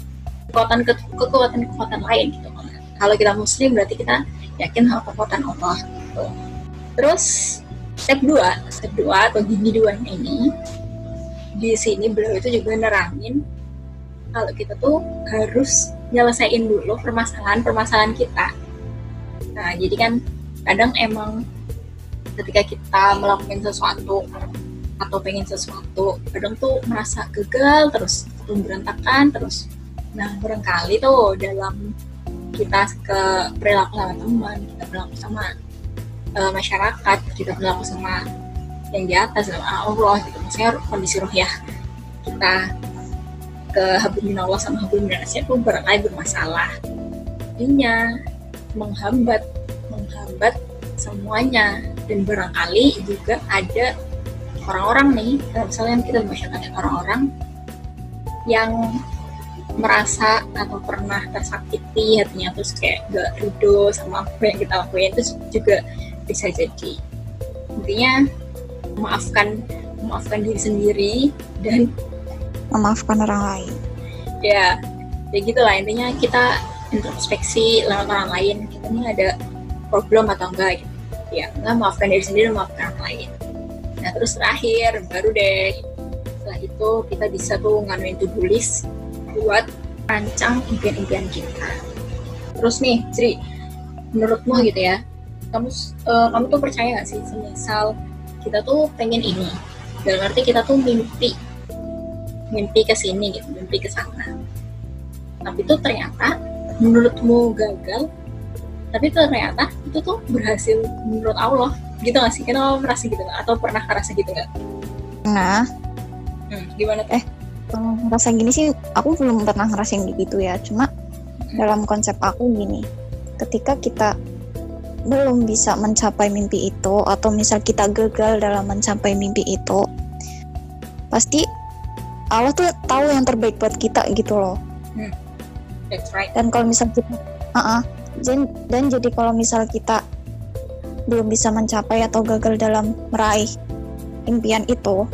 kekuatan 0.48 0.88
kekuatan 0.88 1.60
kekuatan 1.68 2.02
lain 2.08 2.32
gitu 2.32 2.50
kalau 2.98 3.14
kita 3.20 3.32
muslim 3.36 3.76
berarti 3.76 3.96
kita 4.00 4.24
yakin 4.58 4.88
sama 4.88 5.02
kekuatan 5.04 5.42
Allah 5.44 5.76
gitu 5.84 6.26
Terus 6.98 7.26
step 7.94 8.26
2, 8.26 8.42
step 8.74 8.92
2 8.98 9.06
atau 9.06 9.46
gigi 9.46 9.78
duanya 9.78 10.10
ini 10.10 10.50
di 11.62 11.78
sini 11.78 12.10
beliau 12.10 12.42
itu 12.42 12.58
juga 12.58 12.74
nerangin 12.74 13.46
kalau 14.34 14.50
kita 14.58 14.74
tuh 14.82 14.98
harus 15.30 15.94
nyelesain 16.10 16.66
dulu 16.66 16.98
permasalahan-permasalahan 17.06 18.18
kita. 18.18 18.50
Nah, 19.54 19.78
jadi 19.78 19.96
kan 19.98 20.12
kadang 20.66 20.92
emang 20.98 21.46
ketika 22.38 22.62
kita 22.64 23.04
melakukan 23.18 23.60
sesuatu 23.66 24.24
atau 24.98 25.18
pengen 25.22 25.46
sesuatu, 25.46 26.18
kadang 26.34 26.58
tuh 26.58 26.82
merasa 26.90 27.26
gagal 27.34 27.94
terus, 27.94 28.16
belum 28.46 28.66
berantakan 28.66 29.30
terus. 29.34 29.70
Nah, 30.18 30.34
barangkali 30.42 30.98
tuh 30.98 31.38
dalam 31.38 31.94
kita 32.58 32.90
ke 33.06 33.22
perilaku 33.62 33.94
sama 34.02 34.14
teman, 34.18 34.58
kita 34.74 34.84
perilaku 34.90 35.16
sama 35.18 35.44
uh, 36.34 36.52
masyarakat 36.54 37.18
kita 37.38 37.52
berlaku 37.54 37.84
sama 37.86 38.26
yang 38.96 39.04
di 39.06 39.16
atas 39.18 39.52
sama 39.52 39.86
Allah 39.86 40.18
gitu. 40.26 40.38
Maksudnya 40.42 40.70
kondisi 40.88 41.18
roh 41.22 41.34
ya. 41.34 41.50
Kita 42.26 42.72
ke 43.72 43.86
habibin 44.02 44.40
Allah 44.40 44.58
sama 44.58 44.82
habibin 44.82 45.14
Asia 45.14 45.44
itu 45.44 45.54
barangkali 45.54 46.08
bermasalah. 46.10 46.72
Intinya 47.58 48.18
menghambat 48.74 49.46
menghambat 49.94 50.58
semuanya 50.98 51.82
dan 52.08 52.24
barangkali 52.24 53.04
juga 53.04 53.40
ada 53.52 53.94
orang-orang 54.68 55.08
nih 55.16 55.34
misalnya 55.64 56.04
kita 56.04 56.20
masyarakat 56.28 56.72
orang-orang 56.76 57.32
yang 58.48 58.72
merasa 59.78 60.42
atau 60.58 60.82
pernah 60.82 61.22
tersakiti 61.30 62.24
hatinya 62.24 62.50
terus 62.56 62.74
kayak 62.74 63.06
gak 63.14 63.30
ridho 63.38 63.94
sama 63.94 64.26
apa 64.26 64.42
yang 64.42 64.58
kita 64.64 64.74
lakuin 64.82 65.12
itu 65.14 65.24
juga 65.54 65.86
bisa 66.26 66.50
jadi. 66.50 66.98
Intinya 67.78 68.26
memaafkan 68.98 69.62
memaafkan 70.02 70.42
diri 70.42 70.60
sendiri 70.60 71.16
dan 71.62 71.94
memaafkan 72.74 73.22
orang 73.22 73.42
lain. 73.44 73.74
Ya 74.42 74.82
ya 75.30 75.40
gitulah. 75.46 75.78
Intinya 75.78 76.10
kita 76.18 76.58
introspeksi 76.90 77.86
lewat 77.86 78.10
orang 78.10 78.30
lain. 78.34 78.56
Kita 78.72 78.86
ini 78.90 79.04
ada 79.14 79.38
problem 79.94 80.34
atau 80.34 80.50
enggak 80.50 80.82
gitu 80.82 80.97
ya 81.32 81.52
enggak 81.60 81.76
maafkan 81.78 82.08
diri 82.12 82.24
sendiri 82.24 82.48
maafkan 82.52 82.92
orang 82.94 83.02
lain. 83.04 83.30
Nah 84.02 84.12
terus 84.16 84.36
terakhir 84.38 85.04
baru 85.12 85.30
deh. 85.34 85.74
Setelah 86.40 86.60
itu 86.64 86.90
kita 87.12 87.26
bisa 87.28 87.54
tuh 87.60 87.84
nganuin 87.84 88.16
to 88.20 88.28
do 88.32 88.42
list 88.48 88.88
buat 89.36 89.68
rancang 90.08 90.64
impian-impian 90.72 91.28
kita. 91.30 91.70
Terus 92.58 92.80
nih 92.80 93.04
Sri 93.12 93.36
menurutmu 94.16 94.64
gitu 94.64 94.80
ya 94.80 95.04
kamu 95.52 95.68
uh, 96.08 96.28
kamu 96.32 96.46
tuh 96.52 96.60
percaya 96.60 97.00
gak 97.00 97.08
sih 97.08 97.20
semisal 97.24 97.96
kita 98.44 98.64
tuh 98.64 98.88
pengen 98.96 99.24
ini? 99.24 99.52
Dalam 100.04 100.32
arti 100.32 100.44
kita 100.44 100.64
tuh 100.64 100.80
mimpi 100.80 101.36
mimpi 102.48 102.88
ke 102.88 102.96
sini 102.96 103.36
gitu 103.36 103.48
mimpi 103.52 103.84
ke 103.84 103.92
sana. 103.92 104.40
Tapi 105.44 105.64
tuh 105.68 105.80
ternyata 105.84 106.40
menurutmu 106.80 107.52
gagal 107.56 108.08
tapi 108.92 109.08
ternyata 109.12 109.68
itu 109.84 110.00
tuh 110.00 110.18
berhasil 110.32 110.80
menurut 111.08 111.36
Allah 111.36 111.72
gitu 112.00 112.18
gak 112.18 112.34
sih 112.34 112.44
kenapa 112.46 112.80
merasa 112.80 113.04
gitu 113.10 113.20
gak? 113.20 113.38
atau 113.44 113.54
pernah 113.60 113.84
ngerasa 113.84 114.12
gitu 114.16 114.30
gak? 114.32 114.50
nah 115.28 115.68
hmm, 116.52 116.66
gimana 116.80 117.04
tuh? 117.04 117.20
eh 117.20 117.24
ngerasa 118.08 118.32
gini 118.32 118.52
sih 118.54 118.72
aku 118.96 119.20
belum 119.20 119.44
pernah 119.44 119.68
ngerasain 119.68 120.08
gitu 120.16 120.40
ya 120.40 120.56
cuma 120.64 120.88
hmm. 120.88 121.60
dalam 121.60 121.84
konsep 121.84 122.16
aku 122.24 122.48
gini 122.56 122.86
ketika 123.44 123.76
kita 123.78 124.10
belum 125.08 125.48
bisa 125.48 125.76
mencapai 125.76 126.28
mimpi 126.28 126.72
itu 126.72 126.96
atau 127.08 127.32
misal 127.32 127.64
kita 127.64 127.88
gagal 127.92 128.44
dalam 128.44 128.68
mencapai 128.68 129.16
mimpi 129.16 129.44
itu 129.44 129.88
pasti 131.08 131.44
Allah 132.28 132.52
tuh 132.52 132.68
tahu 132.92 133.08
yang 133.08 133.24
terbaik 133.24 133.56
buat 133.56 133.80
kita 133.80 134.04
gitu 134.12 134.36
loh. 134.36 134.60
Hmm. 135.00 135.16
That's 135.88 136.12
right. 136.12 136.28
Dan 136.36 136.52
kalau 136.52 136.68
misal 136.68 136.92
kita, 136.92 137.16
uh 137.56 137.60
-uh, 137.60 137.82
dan, 138.24 138.50
dan 138.70 138.90
jadi 138.90 139.10
kalau 139.14 139.34
misal 139.34 139.66
kita 139.70 140.02
belum 141.08 141.32
bisa 141.32 141.54
mencapai 141.54 142.04
atau 142.04 142.20
gagal 142.22 142.60
dalam 142.60 142.92
meraih 143.14 143.48
impian 144.28 144.68
itu, 144.68 145.08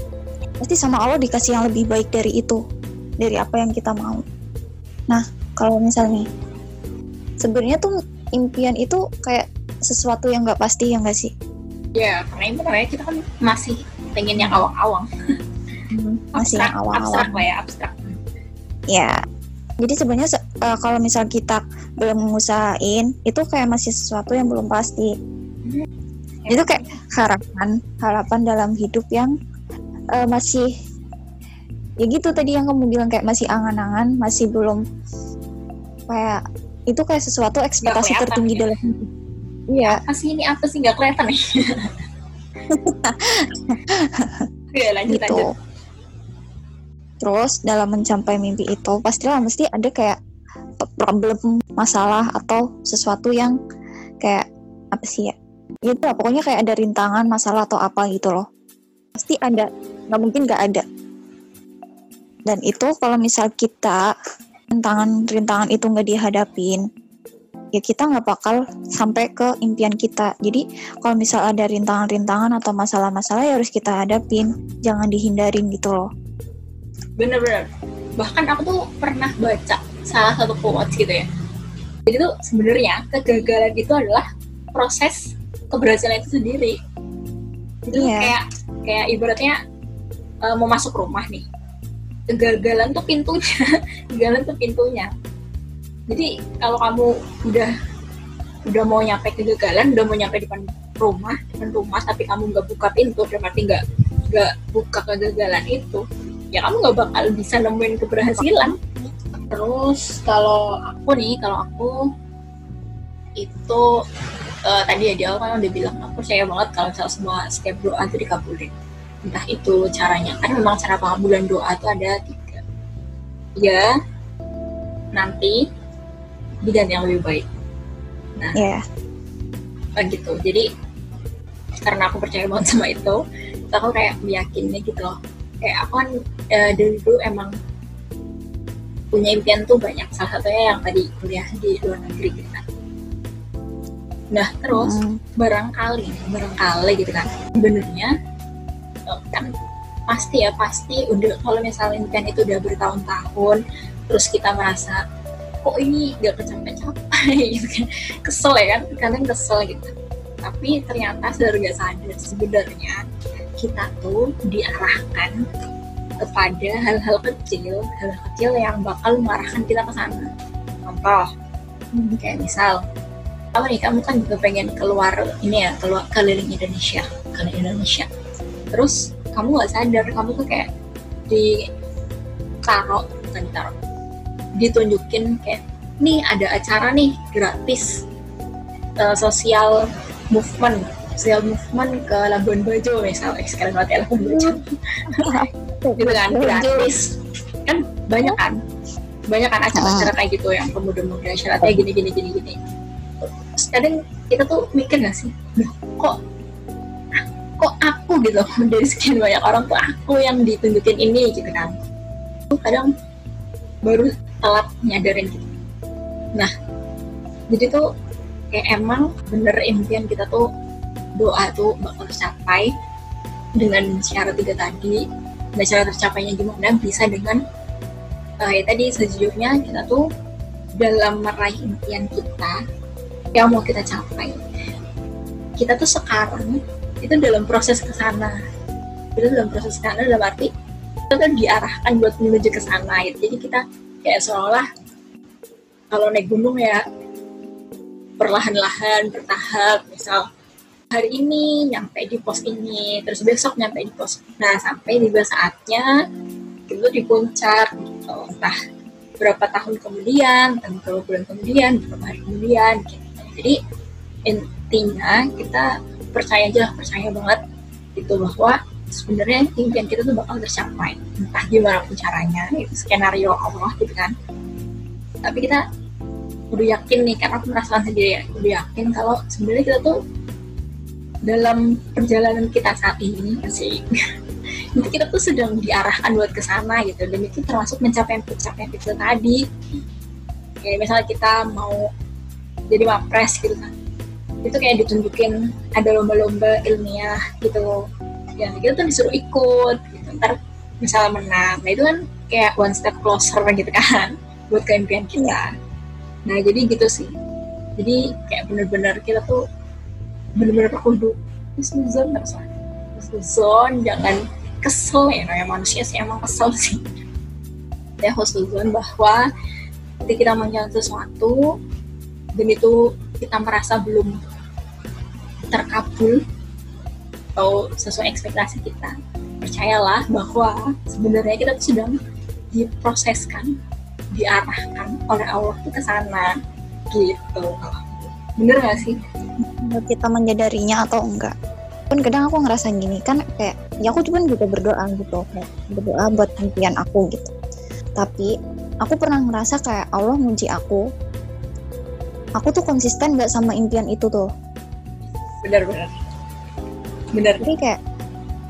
pasti 0.58 0.74
sama 0.74 0.98
Allah 0.98 1.22
dikasih 1.22 1.54
yang 1.54 1.64
lebih 1.70 1.86
baik 1.86 2.10
dari 2.10 2.42
itu, 2.42 2.66
dari 3.18 3.38
apa 3.38 3.62
yang 3.62 3.70
kita 3.70 3.94
mau. 3.94 4.26
Nah, 5.06 5.22
kalau 5.54 5.78
misalnya 5.78 6.26
sebenarnya 7.38 7.78
tuh 7.78 8.02
impian 8.34 8.74
itu 8.74 9.06
kayak 9.22 9.52
sesuatu 9.84 10.32
yang 10.32 10.48
nggak 10.48 10.58
pasti 10.58 10.96
ya 10.96 10.98
nggak 10.98 11.18
sih? 11.18 11.34
Ya, 11.94 12.26
karena 12.34 12.46
itu 12.50 12.60
namanya 12.66 12.88
kita 12.90 13.04
kan 13.06 13.16
masih 13.38 13.78
pengen 14.18 14.42
yang 14.42 14.50
awang-awang. 14.50 15.06
Hmm, 15.94 16.18
masih 16.34 16.58
abstrak, 16.58 16.74
yang 16.74 16.76
awang-awang. 16.82 17.06
Abstrak 17.06 17.30
lah 17.30 17.44
ya, 17.46 17.56
abstrak. 17.62 17.94
Ya, 18.90 19.10
jadi 19.78 19.94
sebenarnya 19.94 20.30
uh, 20.64 20.78
kalau 20.80 20.98
misal 21.04 21.28
kita 21.28 21.60
belum 22.00 22.32
mengusahain, 22.32 23.12
itu 23.28 23.42
kayak 23.52 23.68
masih 23.68 23.92
sesuatu 23.92 24.32
yang 24.32 24.48
belum 24.48 24.72
pasti. 24.72 25.20
Hmm. 25.20 25.88
Itu 26.48 26.64
kayak 26.64 26.88
harapan, 27.12 27.84
harapan 28.00 28.40
dalam 28.48 28.72
hidup 28.80 29.04
yang 29.12 29.36
uh, 30.16 30.28
masih 30.28 30.72
ya 31.94 32.10
gitu 32.10 32.34
tadi 32.34 32.58
yang 32.58 32.66
kamu 32.66 32.90
bilang 32.90 33.12
kayak 33.12 33.28
masih 33.28 33.46
angan-angan, 33.52 34.16
masih 34.18 34.50
belum 34.50 34.88
kayak 36.08 36.48
itu 36.84 37.02
kayak 37.04 37.24
sesuatu 37.24 37.64
ekspektasi 37.64 38.18
tertinggi 38.18 38.56
ya. 38.58 38.62
dalam 38.66 38.80
hidup 38.80 39.10
Iya. 39.64 40.04
Apa 40.04 40.12
sih 40.12 40.36
ini 40.36 40.44
apa 40.44 40.68
sih 40.68 40.84
nggak 40.84 40.96
kelihatan 41.00 41.26
nih? 41.32 41.40
Oke 44.68 44.84
lanjut 44.92 45.20
gitu. 45.20 45.24
lanjut. 45.24 45.56
Terus 47.24 47.64
dalam 47.64 47.88
mencapai 47.88 48.36
mimpi 48.36 48.68
itu 48.68 48.94
pastilah 49.00 49.40
mesti 49.40 49.64
ada 49.72 49.88
kayak 49.88 50.20
problem, 50.96 51.60
masalah 51.74 52.30
atau 52.34 52.72
sesuatu 52.86 53.32
yang 53.34 53.60
kayak 54.22 54.48
apa 54.92 55.06
sih 55.06 55.32
ya? 55.32 55.36
Ya 55.82 55.92
itu 55.96 56.04
lah, 56.04 56.16
pokoknya 56.16 56.42
kayak 56.46 56.60
ada 56.68 56.74
rintangan, 56.78 57.26
masalah 57.26 57.66
atau 57.66 57.80
apa 57.80 58.08
gitu 58.12 58.30
loh. 58.32 58.48
Pasti 59.16 59.38
ada, 59.40 59.70
nggak 60.10 60.22
mungkin 60.22 60.46
nggak 60.46 60.62
ada. 60.72 60.84
Dan 62.44 62.60
itu 62.62 62.88
kalau 63.00 63.16
misal 63.16 63.50
kita 63.56 64.14
rintangan-rintangan 64.68 65.72
itu 65.72 65.86
nggak 65.88 66.08
dihadapin, 66.08 66.92
ya 67.74 67.82
kita 67.82 68.06
nggak 68.06 68.26
bakal 68.28 68.68
sampai 68.86 69.32
ke 69.34 69.56
impian 69.64 69.96
kita. 69.96 70.38
Jadi 70.44 70.70
kalau 71.02 71.16
misal 71.18 71.42
ada 71.48 71.66
rintangan-rintangan 71.66 72.54
atau 72.62 72.72
masalah-masalah 72.76 73.48
ya 73.48 73.54
harus 73.58 73.74
kita 73.74 74.06
hadapin, 74.06 74.54
jangan 74.84 75.10
dihindarin 75.10 75.72
gitu 75.74 75.90
loh. 75.90 76.12
Bener-bener. 77.18 77.66
Bahkan 78.14 78.46
aku 78.46 78.62
tuh 78.62 78.82
pernah 79.02 79.32
baca 79.42 79.93
salah 80.04 80.36
satu 80.38 80.54
quotes 80.60 80.94
gitu 80.96 81.10
ya. 81.10 81.26
Jadi 82.04 82.16
tuh 82.20 82.34
sebenarnya 82.44 82.96
kegagalan 83.12 83.74
itu 83.76 83.94
adalah 83.96 84.26
proses 84.76 85.40
keberhasilan 85.72 86.20
itu 86.20 86.40
sendiri. 86.40 86.74
Itu 87.84 88.00
yeah. 88.00 88.20
kayak 88.20 88.44
kayak 88.84 89.06
ibaratnya 89.12 89.54
uh, 90.44 90.56
mau 90.60 90.68
masuk 90.68 90.96
rumah 90.96 91.24
nih. 91.32 91.48
Kegagalan 92.24 92.96
tuh 92.96 93.04
pintunya, 93.04 93.60
kegagalan 94.08 94.42
tuh 94.48 94.56
pintunya 94.56 95.08
jadi 96.08 96.40
kalau 96.60 96.78
kamu 96.80 97.06
udah 97.48 97.72
udah 98.64 98.84
mau 98.88 99.00
nyampe 99.04 99.28
kegagalan 99.36 99.92
udah 99.96 100.04
mau 100.08 100.16
nyampe 100.16 100.38
depan 100.44 100.60
rumah 101.00 101.36
depan 101.52 101.70
rumah 101.72 102.02
tapi 102.04 102.24
kamu 102.28 102.52
nggak 102.52 102.66
buka 102.76 102.88
pintu 102.96 103.22
berarti 103.28 103.60
nggak 103.68 103.84
nggak 104.32 104.52
buka 104.72 105.00
kegagalan 105.04 105.64
itu 105.68 106.00
ya 106.52 106.64
kamu 106.64 106.76
nggak 106.80 106.96
bakal 106.96 107.24
bisa 107.36 107.56
nemuin 107.60 107.96
keberhasilan 108.00 108.72
terus 109.54 110.26
kalau 110.26 110.82
aku 110.82 111.14
nih 111.14 111.38
kalau 111.38 111.58
aku 111.70 111.92
itu 113.38 113.84
uh, 114.66 114.82
tadi 114.90 115.04
ya 115.10 115.14
di 115.14 115.24
awal 115.30 115.38
kan 115.42 115.62
udah 115.62 115.72
bilang 115.74 115.96
aku 116.02 116.26
percaya 116.26 116.44
banget 116.50 116.68
kalau 116.74 116.88
misalnya 116.90 117.14
semua 117.14 117.38
setiap 117.54 117.78
doa 117.86 118.02
itu 118.06 118.18
dikabulin 118.18 118.74
entah 119.24 119.46
itu 119.46 119.76
caranya 119.94 120.34
kan 120.42 120.58
memang 120.58 120.76
cara 120.82 120.98
pengabulan 120.98 121.46
doa 121.46 121.70
itu 121.78 121.86
ada 121.86 122.12
tiga 122.26 122.60
ya 123.62 124.02
nanti 125.14 125.70
bidan 126.64 126.88
yang 126.90 127.04
lebih 127.06 127.22
baik. 127.22 127.46
Nah, 128.40 128.54
yeah. 128.56 128.82
gitu. 130.10 130.34
Jadi 130.42 130.74
karena 131.84 132.08
aku 132.10 132.24
percaya 132.24 132.48
banget 132.48 132.66
sama 132.74 132.88
itu, 132.90 133.16
aku 133.70 133.88
kayak 133.92 134.16
meyakinnya 134.24 134.80
gitu 134.82 135.00
loh. 135.04 135.20
Kayak 135.60 135.78
aku 135.88 135.94
kan 136.00 136.10
e, 136.50 136.58
dari 136.76 136.98
dulu 137.04 137.20
emang 137.24 137.50
punya 139.14 139.38
impian 139.38 139.62
tuh 139.70 139.78
banyak. 139.78 140.10
Salah 140.10 140.42
satunya 140.42 140.74
yang 140.74 140.82
tadi 140.82 141.06
kuliah 141.22 141.46
di 141.62 141.78
luar 141.86 142.02
negeri 142.02 142.30
gitu 142.34 142.50
kan. 142.50 142.66
Nah 144.34 144.50
terus 144.66 144.98
mm. 144.98 145.38
barangkali, 145.38 146.10
barangkali 146.34 146.92
gitu 146.98 147.12
kan, 147.14 147.30
sebenarnya 147.54 148.10
eh, 149.06 149.22
kan 149.30 149.54
pasti 150.04 150.44
ya 150.44 150.52
pasti 150.58 151.08
udah 151.08 151.40
kalau 151.46 151.64
misalnya 151.64 152.04
impian 152.04 152.28
itu 152.28 152.44
udah 152.44 152.60
bertahun-tahun 152.60 153.64
terus 154.12 154.26
kita 154.28 154.52
merasa 154.52 155.08
kok 155.64 155.80
ini 155.80 156.12
gak 156.20 156.36
kecapai-capai 156.44 157.36
gitu 157.56 157.68
kan 157.72 157.86
kesel 158.20 158.54
ya 158.60 158.66
kan 158.76 158.82
kadang 159.00 159.24
kesel 159.24 159.64
gitu 159.64 159.90
tapi 160.44 160.84
ternyata 160.84 161.32
sadar 161.32 161.56
gak 161.56 161.76
sadar 161.80 162.16
sebenarnya 162.20 163.08
kita 163.56 163.88
tuh 164.04 164.36
diarahkan 164.52 165.48
kepada 166.24 166.70
hal-hal 166.80 167.18
kecil 167.20 167.84
hal-hal 168.00 168.22
kecil 168.32 168.52
yang 168.56 168.80
bakal 168.80 169.20
mengarahkan 169.20 169.62
kita 169.68 169.84
ke 169.84 169.92
sana. 169.92 170.28
Contoh 170.80 171.26
hmm, 171.92 172.16
kayak 172.20 172.40
misal 172.40 172.80
kamu 173.54 173.78
nih 173.78 173.80
kamu 173.86 174.00
kan 174.02 174.16
juga 174.26 174.36
pengen 174.42 174.68
keluar 174.74 175.14
ini 175.46 175.68
ya 175.68 175.72
keluar 175.78 176.04
keliling 176.10 176.50
Indonesia 176.50 177.04
keliling 177.36 177.68
Indonesia. 177.68 178.06
Terus 178.72 179.14
kamu 179.36 179.60
nggak 179.60 179.72
sadar 179.72 180.06
kamu 180.10 180.30
tuh 180.34 180.46
kayak 180.48 180.70
di 181.28 181.70
taruh 182.64 183.04
bukan 183.28 183.44
ditaruh 183.50 183.76
ditunjukin 184.58 185.42
kayak 185.42 185.62
nih 186.02 186.22
ada 186.30 186.58
acara 186.58 186.94
nih 186.94 187.14
gratis 187.34 188.06
uh, 188.98 189.14
sosial 189.18 189.86
movement 190.30 190.82
sosial 191.14 191.42
movement 191.46 192.04
ke 192.10 192.18
Labuan 192.18 192.66
Bajo 192.66 193.06
misalnya 193.06 193.46
sekarang 193.46 193.78
nanti 193.78 194.02
Labuan 194.02 194.22
Bajo. 194.26 194.50
Gitu 196.00 196.12
kan 196.16 196.32
gratis. 196.32 197.20
Kan 197.68 197.84
banyak 198.08 198.36
kan? 198.40 198.56
Banyak 199.28 199.50
kan 199.52 199.62
acara-acara 199.68 200.12
kayak 200.16 200.32
gitu 200.36 200.52
yang 200.56 200.68
pemuda-pemuda 200.72 201.36
syaratnya 201.36 201.76
gini 201.76 201.92
gini 201.92 202.10
gini 202.12 202.30
gini. 202.40 202.54
Terus 203.20 203.66
kadang 203.68 204.04
kita 204.32 204.44
tuh 204.48 204.68
mikir 204.72 205.00
gak 205.04 205.16
sih 205.16 205.32
kok 206.00 206.24
kok 207.60 207.74
aku 207.84 208.20
gitu. 208.24 208.44
Dari 208.72 208.88
sekian 208.88 209.20
banyak 209.20 209.44
orang 209.44 209.64
tuh 209.68 209.76
aku 209.76 210.24
yang 210.24 210.40
ditunjukin 210.44 210.98
ini 211.00 211.36
gitu 211.36 211.52
kan. 211.52 211.76
Kadang 212.64 212.96
baru 213.84 214.08
telat 214.40 214.68
nyadarin 214.88 215.28
gitu. 215.32 215.48
Nah 216.36 216.52
jadi 217.52 217.76
tuh 217.76 217.92
kayak 218.56 218.80
emang 218.80 219.12
bener 219.28 219.56
impian 219.68 220.08
kita 220.08 220.24
tuh 220.32 220.48
doa 221.20 221.54
tuh 221.54 221.78
bakal 221.80 222.06
tercapai 222.10 222.74
dengan 223.54 224.02
syarat 224.02 224.38
tiga 224.38 224.54
tadi. 224.58 225.10
Dan 225.54 225.66
cara 225.70 225.84
tercapainya 225.86 226.34
gimana? 226.34 226.74
Bisa 226.82 227.06
dengan 227.06 227.46
uh, 228.42 228.52
ya 228.52 228.66
tadi 228.66 228.90
sejujurnya 228.90 229.62
kita 229.62 229.86
tuh 229.86 230.10
dalam 230.82 231.22
meraih 231.22 231.62
impian 231.62 232.10
kita 232.10 232.66
yang 233.38 233.54
mau 233.54 233.62
kita 233.62 233.86
capai. 233.86 234.34
Kita 235.54 235.78
tuh 235.78 235.86
sekarang 235.86 236.58
itu 236.98 237.14
dalam 237.22 237.46
proses 237.46 237.78
ke 237.78 237.94
sana. 237.94 238.42
Kita 239.14 239.30
dalam 239.30 239.54
proses 239.54 239.78
sana 239.78 240.02
dalam 240.02 240.26
arti 240.26 240.50
kita 241.14 241.30
tuh 241.30 241.38
diarahkan 241.38 241.94
buat 242.02 242.16
menuju 242.18 242.50
ke 242.50 242.58
sana 242.58 243.06
gitu. 243.06 243.30
jadi 243.30 243.36
kita 243.38 243.60
kayak 244.02 244.22
seolah 244.26 244.66
kalau 245.94 246.10
naik 246.10 246.26
gunung 246.26 246.58
ya 246.58 246.82
perlahan-lahan 248.18 249.14
bertahap 249.14 249.86
misal 249.94 250.34
hari 250.94 251.10
ini 251.10 251.74
nyampe 251.74 252.06
di 252.06 252.22
pos 252.22 252.46
ini 252.46 253.02
terus 253.02 253.26
besok 253.26 253.58
nyampe 253.58 253.82
di 253.82 253.90
pos. 253.90 254.22
Nah 254.38 254.54
sampai 254.62 255.02
di 255.02 255.10
saatnya 255.10 256.06
itu 256.70 256.86
di 256.94 257.02
puncak 257.02 257.74
gitu. 257.74 258.18
Entah 258.30 258.58
berapa 259.18 259.46
tahun 259.50 259.82
kemudian 259.82 260.62
entah 260.62 260.70
berapa 260.86 261.02
bulan 261.02 261.24
kemudian 261.26 261.72
berapa 261.82 262.06
hari 262.06 262.20
kemudian 262.22 262.74
gitu. 262.86 263.22
Jadi 263.42 263.56
intinya 264.30 265.26
kita 265.34 265.66
percaya 266.14 266.54
aja 266.54 266.70
percaya 266.78 267.10
banget 267.10 267.40
itu 267.98 268.14
bahwa 268.14 268.62
sebenarnya 268.94 269.50
impian 269.58 269.90
kita 269.90 270.06
tuh 270.06 270.14
bakal 270.14 270.38
tercapai. 270.38 270.94
Entah 271.18 271.44
gimana 271.50 271.82
pun 271.90 271.98
caranya 271.98 272.54
itu 272.54 272.74
skenario 272.78 273.34
Allah 273.34 273.74
gitu 273.82 273.94
kan. 273.98 274.14
Tapi 275.26 275.50
kita 275.50 275.74
udah 276.54 276.66
yakin 276.78 277.00
nih 277.02 277.18
karena 277.18 277.42
aku 277.42 277.50
merasakan 277.50 277.82
sendiri 277.90 278.10
ya 278.14 278.22
udah 278.38 278.52
yakin 278.62 278.86
kalau 278.94 279.18
sebenarnya 279.26 279.64
kita 279.74 279.80
tuh 279.82 279.98
dalam 281.24 281.80
perjalanan 281.96 282.52
kita 282.52 282.76
saat 282.76 283.00
ini 283.00 283.40
sih 283.48 283.80
itu 284.76 284.88
kita 284.90 285.08
tuh 285.08 285.22
sedang 285.22 285.58
diarahkan 285.62 286.12
buat 286.18 286.34
ke 286.34 286.42
sana 286.42 286.82
gitu. 286.84 287.06
Dan 287.08 287.24
itu 287.24 287.40
termasuk 287.46 287.80
mencapai 287.80 288.20
pencapaian 288.26 288.70
itu 288.74 288.92
tadi. 288.94 289.38
Kayak 290.60 290.78
misalnya 290.80 291.06
kita 291.08 291.32
mau 291.54 291.94
jadi 292.68 292.84
wapres 292.90 293.40
gitu 293.40 293.56
kan. 293.56 293.74
Itu 294.44 294.58
kayak 294.60 294.84
ditunjukin 294.84 295.54
ada 295.78 295.90
lomba-lomba 295.96 296.66
ilmiah 296.66 297.22
gitu. 297.40 297.88
Ya 298.34 298.50
kita 298.58 298.82
tuh 298.82 298.86
disuruh 298.90 299.14
ikut 299.14 299.78
gitu. 299.94 300.10
ntar 300.18 300.42
misalnya 300.82 301.22
menang. 301.22 301.58
Nah 301.62 301.70
itu 301.70 301.84
kan 301.86 301.98
kayak 302.28 302.58
one 302.58 302.74
step 302.74 302.98
closer 303.06 303.46
gitu 303.54 303.70
kan 303.70 304.18
buat 304.50 304.66
keimpian 304.66 305.06
kita. 305.06 305.54
Nah 306.26 306.38
jadi 306.42 306.66
gitu 306.66 306.88
sih. 306.90 307.10
Jadi 307.78 308.14
kayak 308.30 308.50
bener-bener 308.50 308.98
kita 309.06 309.22
tuh 309.30 309.46
bener-bener 310.34 310.74
kudu 310.82 311.14
husnuzon 311.58 312.14
terus 312.18 312.34
husnuzon 312.98 313.86
jangan 313.86 314.26
kesel 314.64 315.12
ya 315.12 315.28
namanya 315.28 315.60
manusia 315.60 315.84
sih 315.84 316.00
emang 316.00 316.24
kesel 316.24 316.50
sih. 316.56 316.80
Ya 318.00 318.16
husnuzon 318.16 318.72
bahwa 318.72 319.32
ketika 320.04 320.20
kita 320.20 320.34
menjalankan 320.36 320.74
sesuatu 320.76 321.60
dan 322.34 322.48
itu 322.50 322.96
kita 323.20 323.38
merasa 323.40 323.78
belum 323.80 324.18
terkabul 325.52 326.26
atau 327.34 327.70
sesuai 327.76 328.10
ekspektasi 328.14 328.62
kita 328.62 328.98
percayalah 329.42 330.06
bahwa 330.08 330.74
sebenarnya 330.88 331.36
kita 331.36 331.52
tuh 331.58 331.66
sedang 331.74 331.92
diproseskan 332.54 333.58
diarahkan 334.14 335.02
oleh 335.10 335.26
Allah 335.26 335.58
ke 335.66 335.82
sana 335.82 336.38
gitu 336.94 337.46
bener 338.40 338.58
gak 338.62 338.78
sih? 338.82 338.96
Kita 339.90 340.08
menyadarinya 340.10 340.86
atau 340.86 341.06
enggak? 341.06 341.38
Pun 341.90 342.00
kadang 342.02 342.32
aku 342.32 342.42
ngerasa 342.42 342.74
gini 342.74 343.04
kan 343.04 343.22
kayak 343.38 343.54
ya 343.78 343.94
aku 343.94 344.02
cuma 344.08 344.24
juga 344.26 344.50
berdoa 344.50 344.86
gitu 344.98 345.22
kayak 345.36 345.50
berdoa 345.74 346.06
buat 346.14 346.30
impian 346.42 346.74
aku 346.80 347.14
gitu. 347.14 347.30
Tapi 347.94 348.42
aku 348.82 348.94
pernah 348.98 349.22
ngerasa 349.22 349.62
kayak 349.62 349.88
Allah 349.94 350.18
muji 350.18 350.50
aku 350.50 350.90
aku 352.34 352.48
tuh 352.50 352.66
konsisten 352.66 353.16
gak 353.16 353.30
sama 353.30 353.54
impian 353.54 353.86
itu 353.86 354.10
tuh. 354.10 354.30
Bener 355.46 355.68
bener. 355.70 355.90
Bener. 357.14 357.36
Jadi 357.38 357.56
kayak 357.62 357.82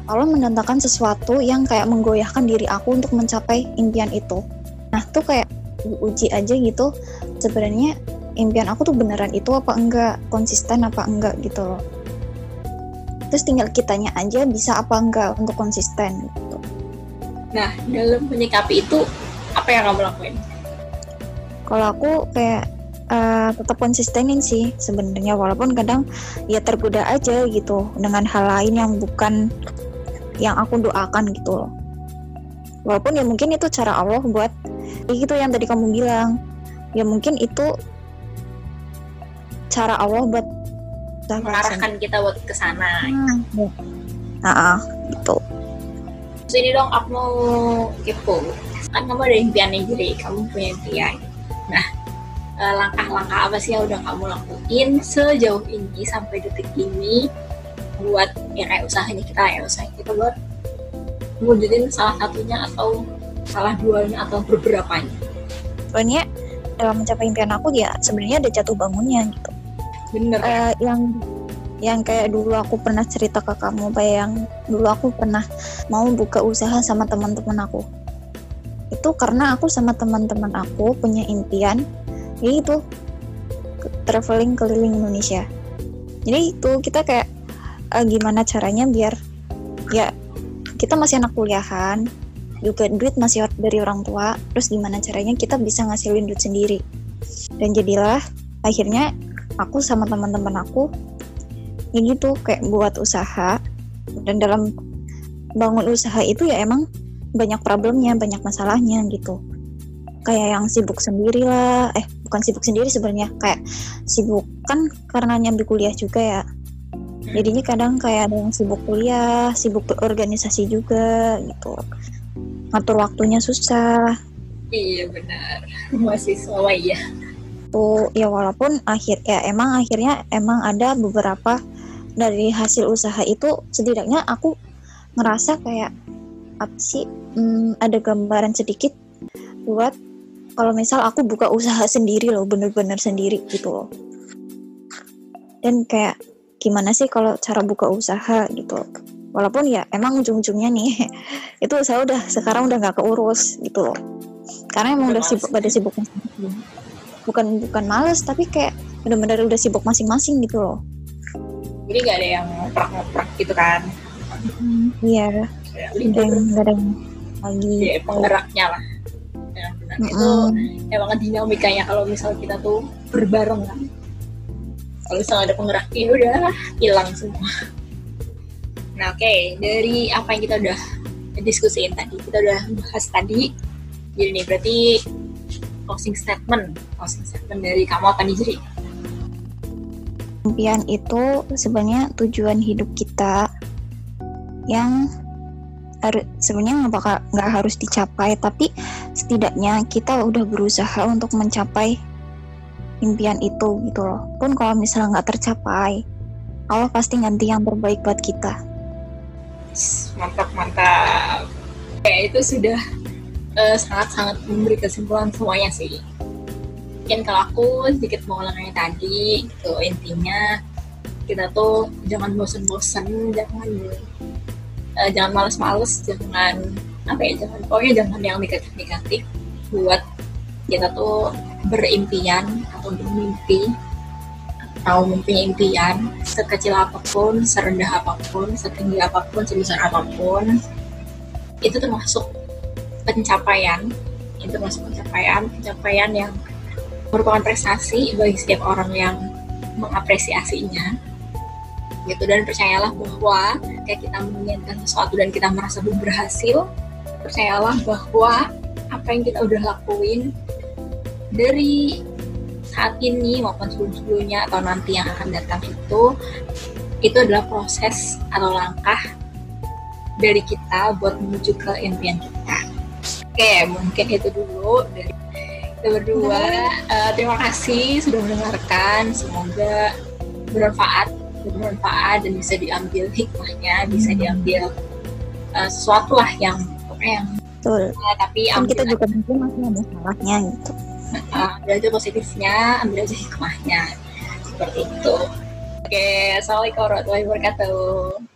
Allah 0.08 0.28
mendatangkan 0.28 0.84
sesuatu 0.84 1.40
yang 1.40 1.64
kayak 1.64 1.88
menggoyahkan 1.88 2.44
diri 2.44 2.68
aku 2.68 3.00
untuk 3.00 3.12
mencapai 3.16 3.68
impian 3.80 4.12
itu. 4.12 4.44
Nah 4.92 5.04
tuh 5.12 5.24
kayak 5.24 5.48
uji 5.84 6.32
aja 6.32 6.56
gitu 6.56 6.96
sebenarnya 7.44 8.00
impian 8.36 8.70
aku 8.70 8.90
tuh 8.90 8.96
beneran 8.96 9.32
itu 9.34 9.54
apa 9.54 9.74
enggak? 9.78 10.16
Konsisten 10.34 10.86
apa 10.86 11.06
enggak 11.06 11.38
gitu 11.42 11.62
loh. 11.64 11.82
Terus 13.30 13.44
tinggal 13.46 13.70
kitanya 13.74 14.14
aja 14.14 14.46
bisa 14.46 14.78
apa 14.78 15.02
enggak 15.02 15.38
untuk 15.42 15.58
konsisten 15.58 16.30
gitu. 16.30 16.58
Nah 17.54 17.74
dalam 17.90 18.30
menyikapi 18.30 18.82
itu 18.86 19.06
apa 19.54 19.70
yang 19.70 19.90
kamu 19.90 20.02
lakuin? 20.06 20.36
Kalau 21.64 21.86
aku 21.94 22.12
kayak 22.34 22.70
uh, 23.10 23.50
tetap 23.54 23.78
konsistenin 23.82 24.42
sih 24.42 24.74
sebenarnya 24.78 25.38
walaupun 25.38 25.74
kadang 25.74 26.06
ya 26.50 26.62
tergoda 26.62 27.06
aja 27.10 27.46
gitu 27.50 27.90
dengan 27.98 28.26
hal 28.26 28.46
lain 28.46 28.74
yang 28.78 28.92
bukan 29.02 29.50
yang 30.42 30.58
aku 30.58 30.82
doakan 30.82 31.34
gitu 31.34 31.66
loh. 31.66 31.70
Walaupun 32.84 33.16
ya 33.16 33.24
mungkin 33.24 33.56
itu 33.56 33.70
cara 33.72 33.96
Allah 33.96 34.20
buat 34.20 34.52
ya 35.08 35.14
gitu 35.16 35.34
yang 35.34 35.54
tadi 35.54 35.66
kamu 35.70 35.94
bilang. 35.94 36.42
Ya 36.94 37.02
mungkin 37.02 37.40
itu 37.42 37.74
cara 39.74 39.98
Allah 39.98 40.22
buat 40.30 40.46
mengarahkan 41.26 41.98
kita 41.98 42.22
buat 42.22 42.38
ke 42.46 42.54
sana. 42.54 43.10
Hmm. 43.10 43.42
ya. 43.58 43.70
nah, 44.46 44.78
gitu. 45.10 45.42
Terus 46.46 46.56
ini 46.62 46.70
dong 46.78 46.90
aku 46.94 47.08
mau 47.10 47.34
kepo. 48.06 48.38
Kan 48.94 49.10
kamu 49.10 49.26
ada 49.26 49.38
impian 49.42 49.74
nih 49.74 49.82
jadi 49.90 50.08
kamu 50.22 50.46
punya 50.54 50.70
impian. 50.78 51.16
Nah 51.74 51.86
eh, 52.62 52.74
langkah-langkah 52.78 53.40
apa 53.50 53.58
sih 53.58 53.74
yang 53.74 53.90
udah 53.90 53.98
kamu 54.06 54.24
lakuin 54.30 54.90
sejauh 55.02 55.66
ini 55.66 56.06
sampai 56.06 56.46
detik 56.46 56.70
ini 56.78 57.26
buat 57.98 58.30
ya 58.54 58.68
kayak 58.70 58.86
usahanya 58.86 59.24
kita 59.26 59.42
ya 59.48 59.60
usaha 59.64 59.88
kita 59.96 60.12
buat 60.14 60.36
mewujudin 61.40 61.88
salah 61.90 62.20
satunya 62.20 62.68
atau 62.70 63.02
salah 63.48 63.74
duanya 63.80 64.28
atau 64.28 64.44
beberapanya? 64.46 65.10
Soalnya 65.90 66.28
dalam 66.78 67.02
mencapai 67.02 67.26
impian 67.32 67.54
aku 67.54 67.74
ya 67.74 67.90
sebenarnya 68.02 68.44
ada 68.44 68.50
jatuh 68.52 68.76
bangunnya 68.76 69.24
gitu 69.30 69.53
bener. 70.14 70.40
Uh, 70.40 70.74
yang 70.78 71.02
yang 71.84 72.00
kayak 72.00 72.32
dulu 72.32 72.56
aku 72.56 72.80
pernah 72.80 73.04
cerita 73.04 73.44
ke 73.44 73.60
kamu 73.60 73.92
kayak 73.92 74.16
yang 74.24 74.34
dulu 74.72 74.88
aku 74.88 75.12
pernah 75.12 75.44
mau 75.92 76.08
buka 76.16 76.40
usaha 76.40 76.80
sama 76.80 77.04
teman-teman 77.04 77.60
aku. 77.68 77.84
Itu 78.94 79.12
karena 79.20 79.58
aku 79.58 79.68
sama 79.68 79.92
teman-teman 79.92 80.54
aku 80.56 80.96
punya 80.96 81.28
impian 81.28 81.84
yaitu 82.40 82.80
traveling 84.08 84.56
keliling 84.56 84.96
Indonesia. 84.96 85.44
Jadi 86.24 86.56
itu 86.56 86.72
kita 86.80 87.04
kayak 87.04 87.28
uh, 87.92 88.06
gimana 88.08 88.48
caranya 88.48 88.88
biar 88.88 89.12
ya 89.92 90.16
kita 90.80 90.96
masih 90.96 91.20
anak 91.20 91.36
kuliahan 91.36 92.08
juga 92.64 92.88
duit 92.88 93.20
masih 93.20 93.44
dari 93.60 93.84
orang 93.84 94.08
tua 94.08 94.40
terus 94.56 94.72
gimana 94.72 95.04
caranya 95.04 95.36
kita 95.36 95.60
bisa 95.60 95.84
ngasilin 95.84 96.32
duit 96.32 96.40
sendiri. 96.40 96.80
Dan 97.60 97.76
jadilah 97.76 98.24
akhirnya 98.64 99.12
aku 99.58 99.84
sama 99.84 100.08
teman-teman 100.10 100.62
aku 100.62 100.90
ini 101.94 102.18
tuh 102.18 102.34
kayak 102.42 102.66
buat 102.68 102.98
usaha. 102.98 103.62
Dan 104.26 104.42
dalam 104.42 104.74
bangun 105.54 105.86
usaha 105.88 106.20
itu 106.26 106.50
ya 106.50 106.66
emang 106.66 106.90
banyak 107.34 107.62
problemnya 107.62 108.18
banyak 108.18 108.42
masalahnya 108.42 109.06
gitu. 109.14 109.40
Kayak 110.26 110.58
yang 110.60 110.66
sibuk 110.68 111.00
sendiri 111.00 111.46
lah. 111.46 111.94
Eh 111.94 112.06
bukan 112.26 112.42
sibuk 112.42 112.66
sendiri 112.66 112.90
sebenarnya. 112.90 113.30
Kayak 113.38 113.62
sibuk 114.10 114.46
kan 114.66 114.90
karena 115.10 115.38
nyambi 115.38 115.64
kuliah 115.64 115.94
juga 115.94 116.20
ya. 116.20 116.42
Jadinya 117.24 117.64
kadang 117.64 117.98
kayak 118.02 118.30
ada 118.30 118.36
yang 118.36 118.52
sibuk 118.52 118.82
kuliah 118.84 119.54
sibuk 119.56 119.86
berorganisasi 119.88 120.68
juga 120.68 121.40
gitu. 121.40 121.78
Ngatur 122.74 122.98
waktunya 123.00 123.38
susah. 123.38 124.18
Iya 124.74 125.06
benar. 125.14 125.62
Masih 125.94 126.36
mahasiswa 126.42 126.74
ya 126.74 127.00
tuh 127.74 128.14
ya 128.14 128.30
walaupun 128.30 128.86
akhir 128.86 129.26
ya 129.26 129.42
emang 129.50 129.82
akhirnya 129.82 130.22
emang 130.30 130.62
ada 130.62 130.94
beberapa 130.94 131.58
dari 132.14 132.54
hasil 132.54 132.86
usaha 132.86 133.26
itu 133.26 133.66
setidaknya 133.74 134.22
aku 134.30 134.54
ngerasa 135.18 135.58
kayak 135.66 135.90
apa 136.62 136.78
sih 136.78 137.10
hmm, 137.34 137.82
ada 137.82 137.98
gambaran 137.98 138.54
sedikit 138.54 138.94
buat 139.66 139.98
kalau 140.54 140.72
misal 140.78 141.02
aku 141.02 141.26
buka 141.26 141.50
usaha 141.50 141.82
sendiri 141.90 142.30
loh 142.30 142.46
bener-bener 142.46 142.98
sendiri 143.02 143.42
gitu 143.50 143.74
loh. 143.74 143.88
Dan 145.64 145.90
kayak 145.90 146.22
gimana 146.62 146.94
sih 146.94 147.10
kalau 147.10 147.34
cara 147.42 147.66
buka 147.66 147.90
usaha 147.90 148.46
gitu. 148.54 148.78
Walaupun 149.34 149.66
ya 149.66 149.82
emang 149.90 150.22
ujung-ujungnya 150.22 150.70
nih 150.70 151.10
itu 151.66 151.76
saya 151.82 152.06
udah 152.06 152.22
sekarang 152.30 152.70
udah 152.70 152.78
nggak 152.78 153.02
keurus 153.02 153.58
gitu 153.66 153.90
loh. 153.90 153.98
Karena 154.70 154.94
emang 154.94 155.10
udah, 155.10 155.22
udah 155.22 155.26
sibuk 155.26 155.50
pada 155.50 155.70
sibuk 155.70 155.94
bukan 157.24 157.64
bukan 157.70 157.84
males 157.88 158.22
tapi 158.24 158.48
kayak 158.48 158.76
benar-benar 159.04 159.44
udah 159.44 159.60
sibuk 159.60 159.84
masing-masing 159.84 160.40
gitu 160.44 160.60
loh 160.60 160.78
jadi 161.88 161.98
nggak 162.00 162.18
ada 162.18 162.28
yang 162.40 162.46
ngoprak-ngoprak 162.48 163.28
gitu 163.40 163.54
kan 163.56 163.82
iya 165.04 165.48
nggak 165.74 166.12
ada 166.12 166.22
yang 166.22 166.46
nggak 166.52 166.64
ada 166.64 166.74
yang 166.74 166.86
lagi 167.44 167.76
ya, 167.84 168.00
penggeraknya 168.08 168.66
lah 168.72 168.84
ya, 169.52 169.68
benar. 169.76 169.98
Mm 170.00 170.04
-hmm. 170.04 170.12
itu 170.12 170.30
emang 170.96 171.10
dinamikanya 171.20 171.84
kalau 171.84 172.04
misal 172.08 172.32
kita 172.40 172.56
tuh 172.64 172.88
berbareng 173.12 173.68
kan 173.68 173.80
kalau 175.04 175.18
misalnya 175.20 175.44
ada 175.52 175.56
penggerak 175.60 175.86
ya 175.92 176.08
udah 176.12 176.38
hilang 176.80 177.12
semua 177.12 177.52
Nah, 178.94 179.10
oke, 179.10 179.26
okay. 179.26 179.58
dari 179.58 180.14
apa 180.14 180.38
yang 180.38 180.42
kita 180.46 180.56
udah 180.62 180.80
diskusiin 181.42 181.98
tadi, 181.98 182.14
kita 182.22 182.38
udah 182.38 182.62
bahas 182.78 183.06
tadi. 183.10 183.50
Jadi 184.14 184.30
nih 184.30 184.46
berarti 184.46 184.78
closing 185.86 186.16
statement, 186.16 186.80
closing 186.96 187.24
statement 187.28 187.62
dari 187.64 187.84
kamu 187.84 188.06
apa 188.10 188.22
nih 188.24 188.36
jadi? 188.36 188.56
Impian 190.44 190.82
itu 190.92 191.24
sebenarnya 191.56 192.12
tujuan 192.20 192.60
hidup 192.60 192.88
kita 193.00 193.48
yang 194.68 195.08
harus 196.04 196.28
sebenarnya 196.44 196.84
nggak 196.84 196.94
bakal 197.00 197.16
nggak 197.32 197.50
harus 197.50 197.76
dicapai 197.80 198.36
tapi 198.36 198.68
setidaknya 199.16 199.88
kita 199.88 200.20
udah 200.20 200.44
berusaha 200.44 201.00
untuk 201.08 201.32
mencapai 201.32 201.96
impian 203.00 203.40
itu 203.40 203.80
gitu 203.88 204.02
loh. 204.04 204.28
Pun 204.40 204.52
kalau 204.52 204.76
misalnya 204.76 205.20
nggak 205.20 205.36
tercapai 205.36 206.04
Allah 206.68 206.92
pasti 206.92 207.20
ganti 207.20 207.52
yang 207.52 207.64
terbaik 207.64 208.04
buat 208.04 208.20
kita. 208.20 208.64
Mantap 210.20 210.48
mantap. 210.56 211.48
Ya 212.04 212.28
itu 212.28 212.40
sudah 212.44 212.80
uh, 213.58 213.78
sangat-sangat 213.78 214.38
memberi 214.46 214.78
kesimpulan 214.78 215.30
semuanya 215.34 215.70
sih. 215.74 216.02
Mungkin 217.04 217.20
kalau 217.28 217.42
aku 217.52 217.68
sedikit 218.00 218.24
mengulangi 218.26 218.72
tadi 218.72 219.44
gitu 219.44 219.74
intinya 219.84 220.60
kita 221.28 221.52
tuh 221.52 221.88
jangan 222.08 222.36
bosen-bosen 222.36 223.32
jangan 223.32 223.70
uh, 225.00 225.10
jangan 225.12 225.32
males-males 225.36 226.04
jangan 226.04 226.60
apa 227.04 227.22
ya 227.24 227.44
jangan 227.44 227.60
pokoknya 227.68 227.92
jangan 228.04 228.20
yang 228.24 228.38
negatif-negatif 228.40 229.28
buat 229.72 230.00
kita 230.72 230.88
tuh 230.96 231.36
berimpian 231.68 232.64
atau 232.72 232.96
bermimpi 232.96 233.68
atau 234.84 235.08
mempunyai 235.08 235.48
impian 235.48 236.12
sekecil 236.28 236.76
apa 236.76 237.00
pun, 237.08 237.48
serendah 237.48 238.04
apa 238.04 238.20
pun, 238.28 238.52
setinggi 238.52 239.00
apa 239.00 239.24
pun, 239.32 239.48
sebesar 239.48 239.80
apa 239.80 240.04
pun. 240.20 240.60
Itu 241.64 241.80
termasuk 241.80 242.28
pencapaian 243.04 243.92
itu 244.40 244.52
termasuk 244.52 244.84
pencapaian 244.92 245.48
pencapaian 245.48 246.12
yang 246.12 246.32
merupakan 247.12 247.44
prestasi 247.46 248.18
bagi 248.18 248.36
setiap 248.36 248.66
orang 248.66 248.92
yang 248.92 249.16
mengapresiasinya 249.78 250.98
gitu 252.04 252.24
dan 252.28 252.44
percayalah 252.44 252.92
bahwa 252.92 253.56
kayak 253.88 254.04
kita 254.04 254.18
menginginkan 254.20 254.76
sesuatu 254.84 255.16
dan 255.16 255.32
kita 255.32 255.48
merasa 255.48 255.80
belum 255.80 256.04
berhasil 256.04 256.68
percayalah 257.24 257.80
bahwa 257.88 258.52
apa 258.92 259.08
yang 259.08 259.24
kita 259.24 259.40
udah 259.40 259.62
lakuin 259.64 260.36
dari 261.32 262.04
saat 262.74 262.98
ini 263.00 263.40
maupun 263.40 263.70
sebelum-sebelumnya 263.70 264.50
atau 264.50 264.60
nanti 264.60 264.98
yang 264.98 265.08
akan 265.16 265.30
datang 265.32 265.62
itu 265.64 266.04
itu 267.04 267.18
adalah 267.20 267.46
proses 267.48 268.18
atau 268.32 268.50
langkah 268.52 269.00
dari 270.18 270.42
kita 270.46 270.96
buat 270.98 271.20
menuju 271.20 271.52
ke 271.58 271.74
impian 271.84 272.18
kita. 272.18 272.53
Oke, 273.34 273.66
mungkin 273.66 274.06
itu 274.14 274.30
dulu 274.30 274.86
dari 274.94 275.10
kita 275.82 275.88
berdua. 275.90 276.70
Uh, 276.86 277.12
terima 277.18 277.34
kasih 277.42 277.98
sudah 278.06 278.22
mendengarkan. 278.22 279.10
Semoga 279.10 279.98
bermanfaat 280.54 281.10
bermanfaat 281.44 282.24
dan 282.24 282.40
bisa 282.40 282.56
diambil 282.56 283.10
hikmahnya, 283.12 283.90
bisa 283.90 284.14
hmm. 284.14 284.20
diambil 284.22 284.64
uh, 285.58 285.66
sesuatu 285.66 286.22
lah 286.22 286.30
yang 286.38 286.62
yang 287.02 287.26
Betul. 287.60 287.90
Uh, 287.96 288.16
tapi 288.22 288.54
kan 288.54 288.70
kita 288.70 288.84
juga 288.86 289.06
mungkin 289.10 289.36
masih 289.44 289.62
ada 289.66 289.82
salahnya 289.82 290.36
gitu. 290.54 290.72
Uh, 291.34 291.50
ambil 291.58 291.74
aja 291.74 291.90
positifnya, 291.90 292.56
ambil 292.86 292.98
aja 293.02 293.16
hikmahnya. 293.18 293.82
Seperti 294.46 294.80
itu. 294.86 295.16
Oke, 295.84 296.08
Assalamualaikum 296.38 296.82
warahmatullahi 296.86 297.26
wabarakatuh. 297.28 298.33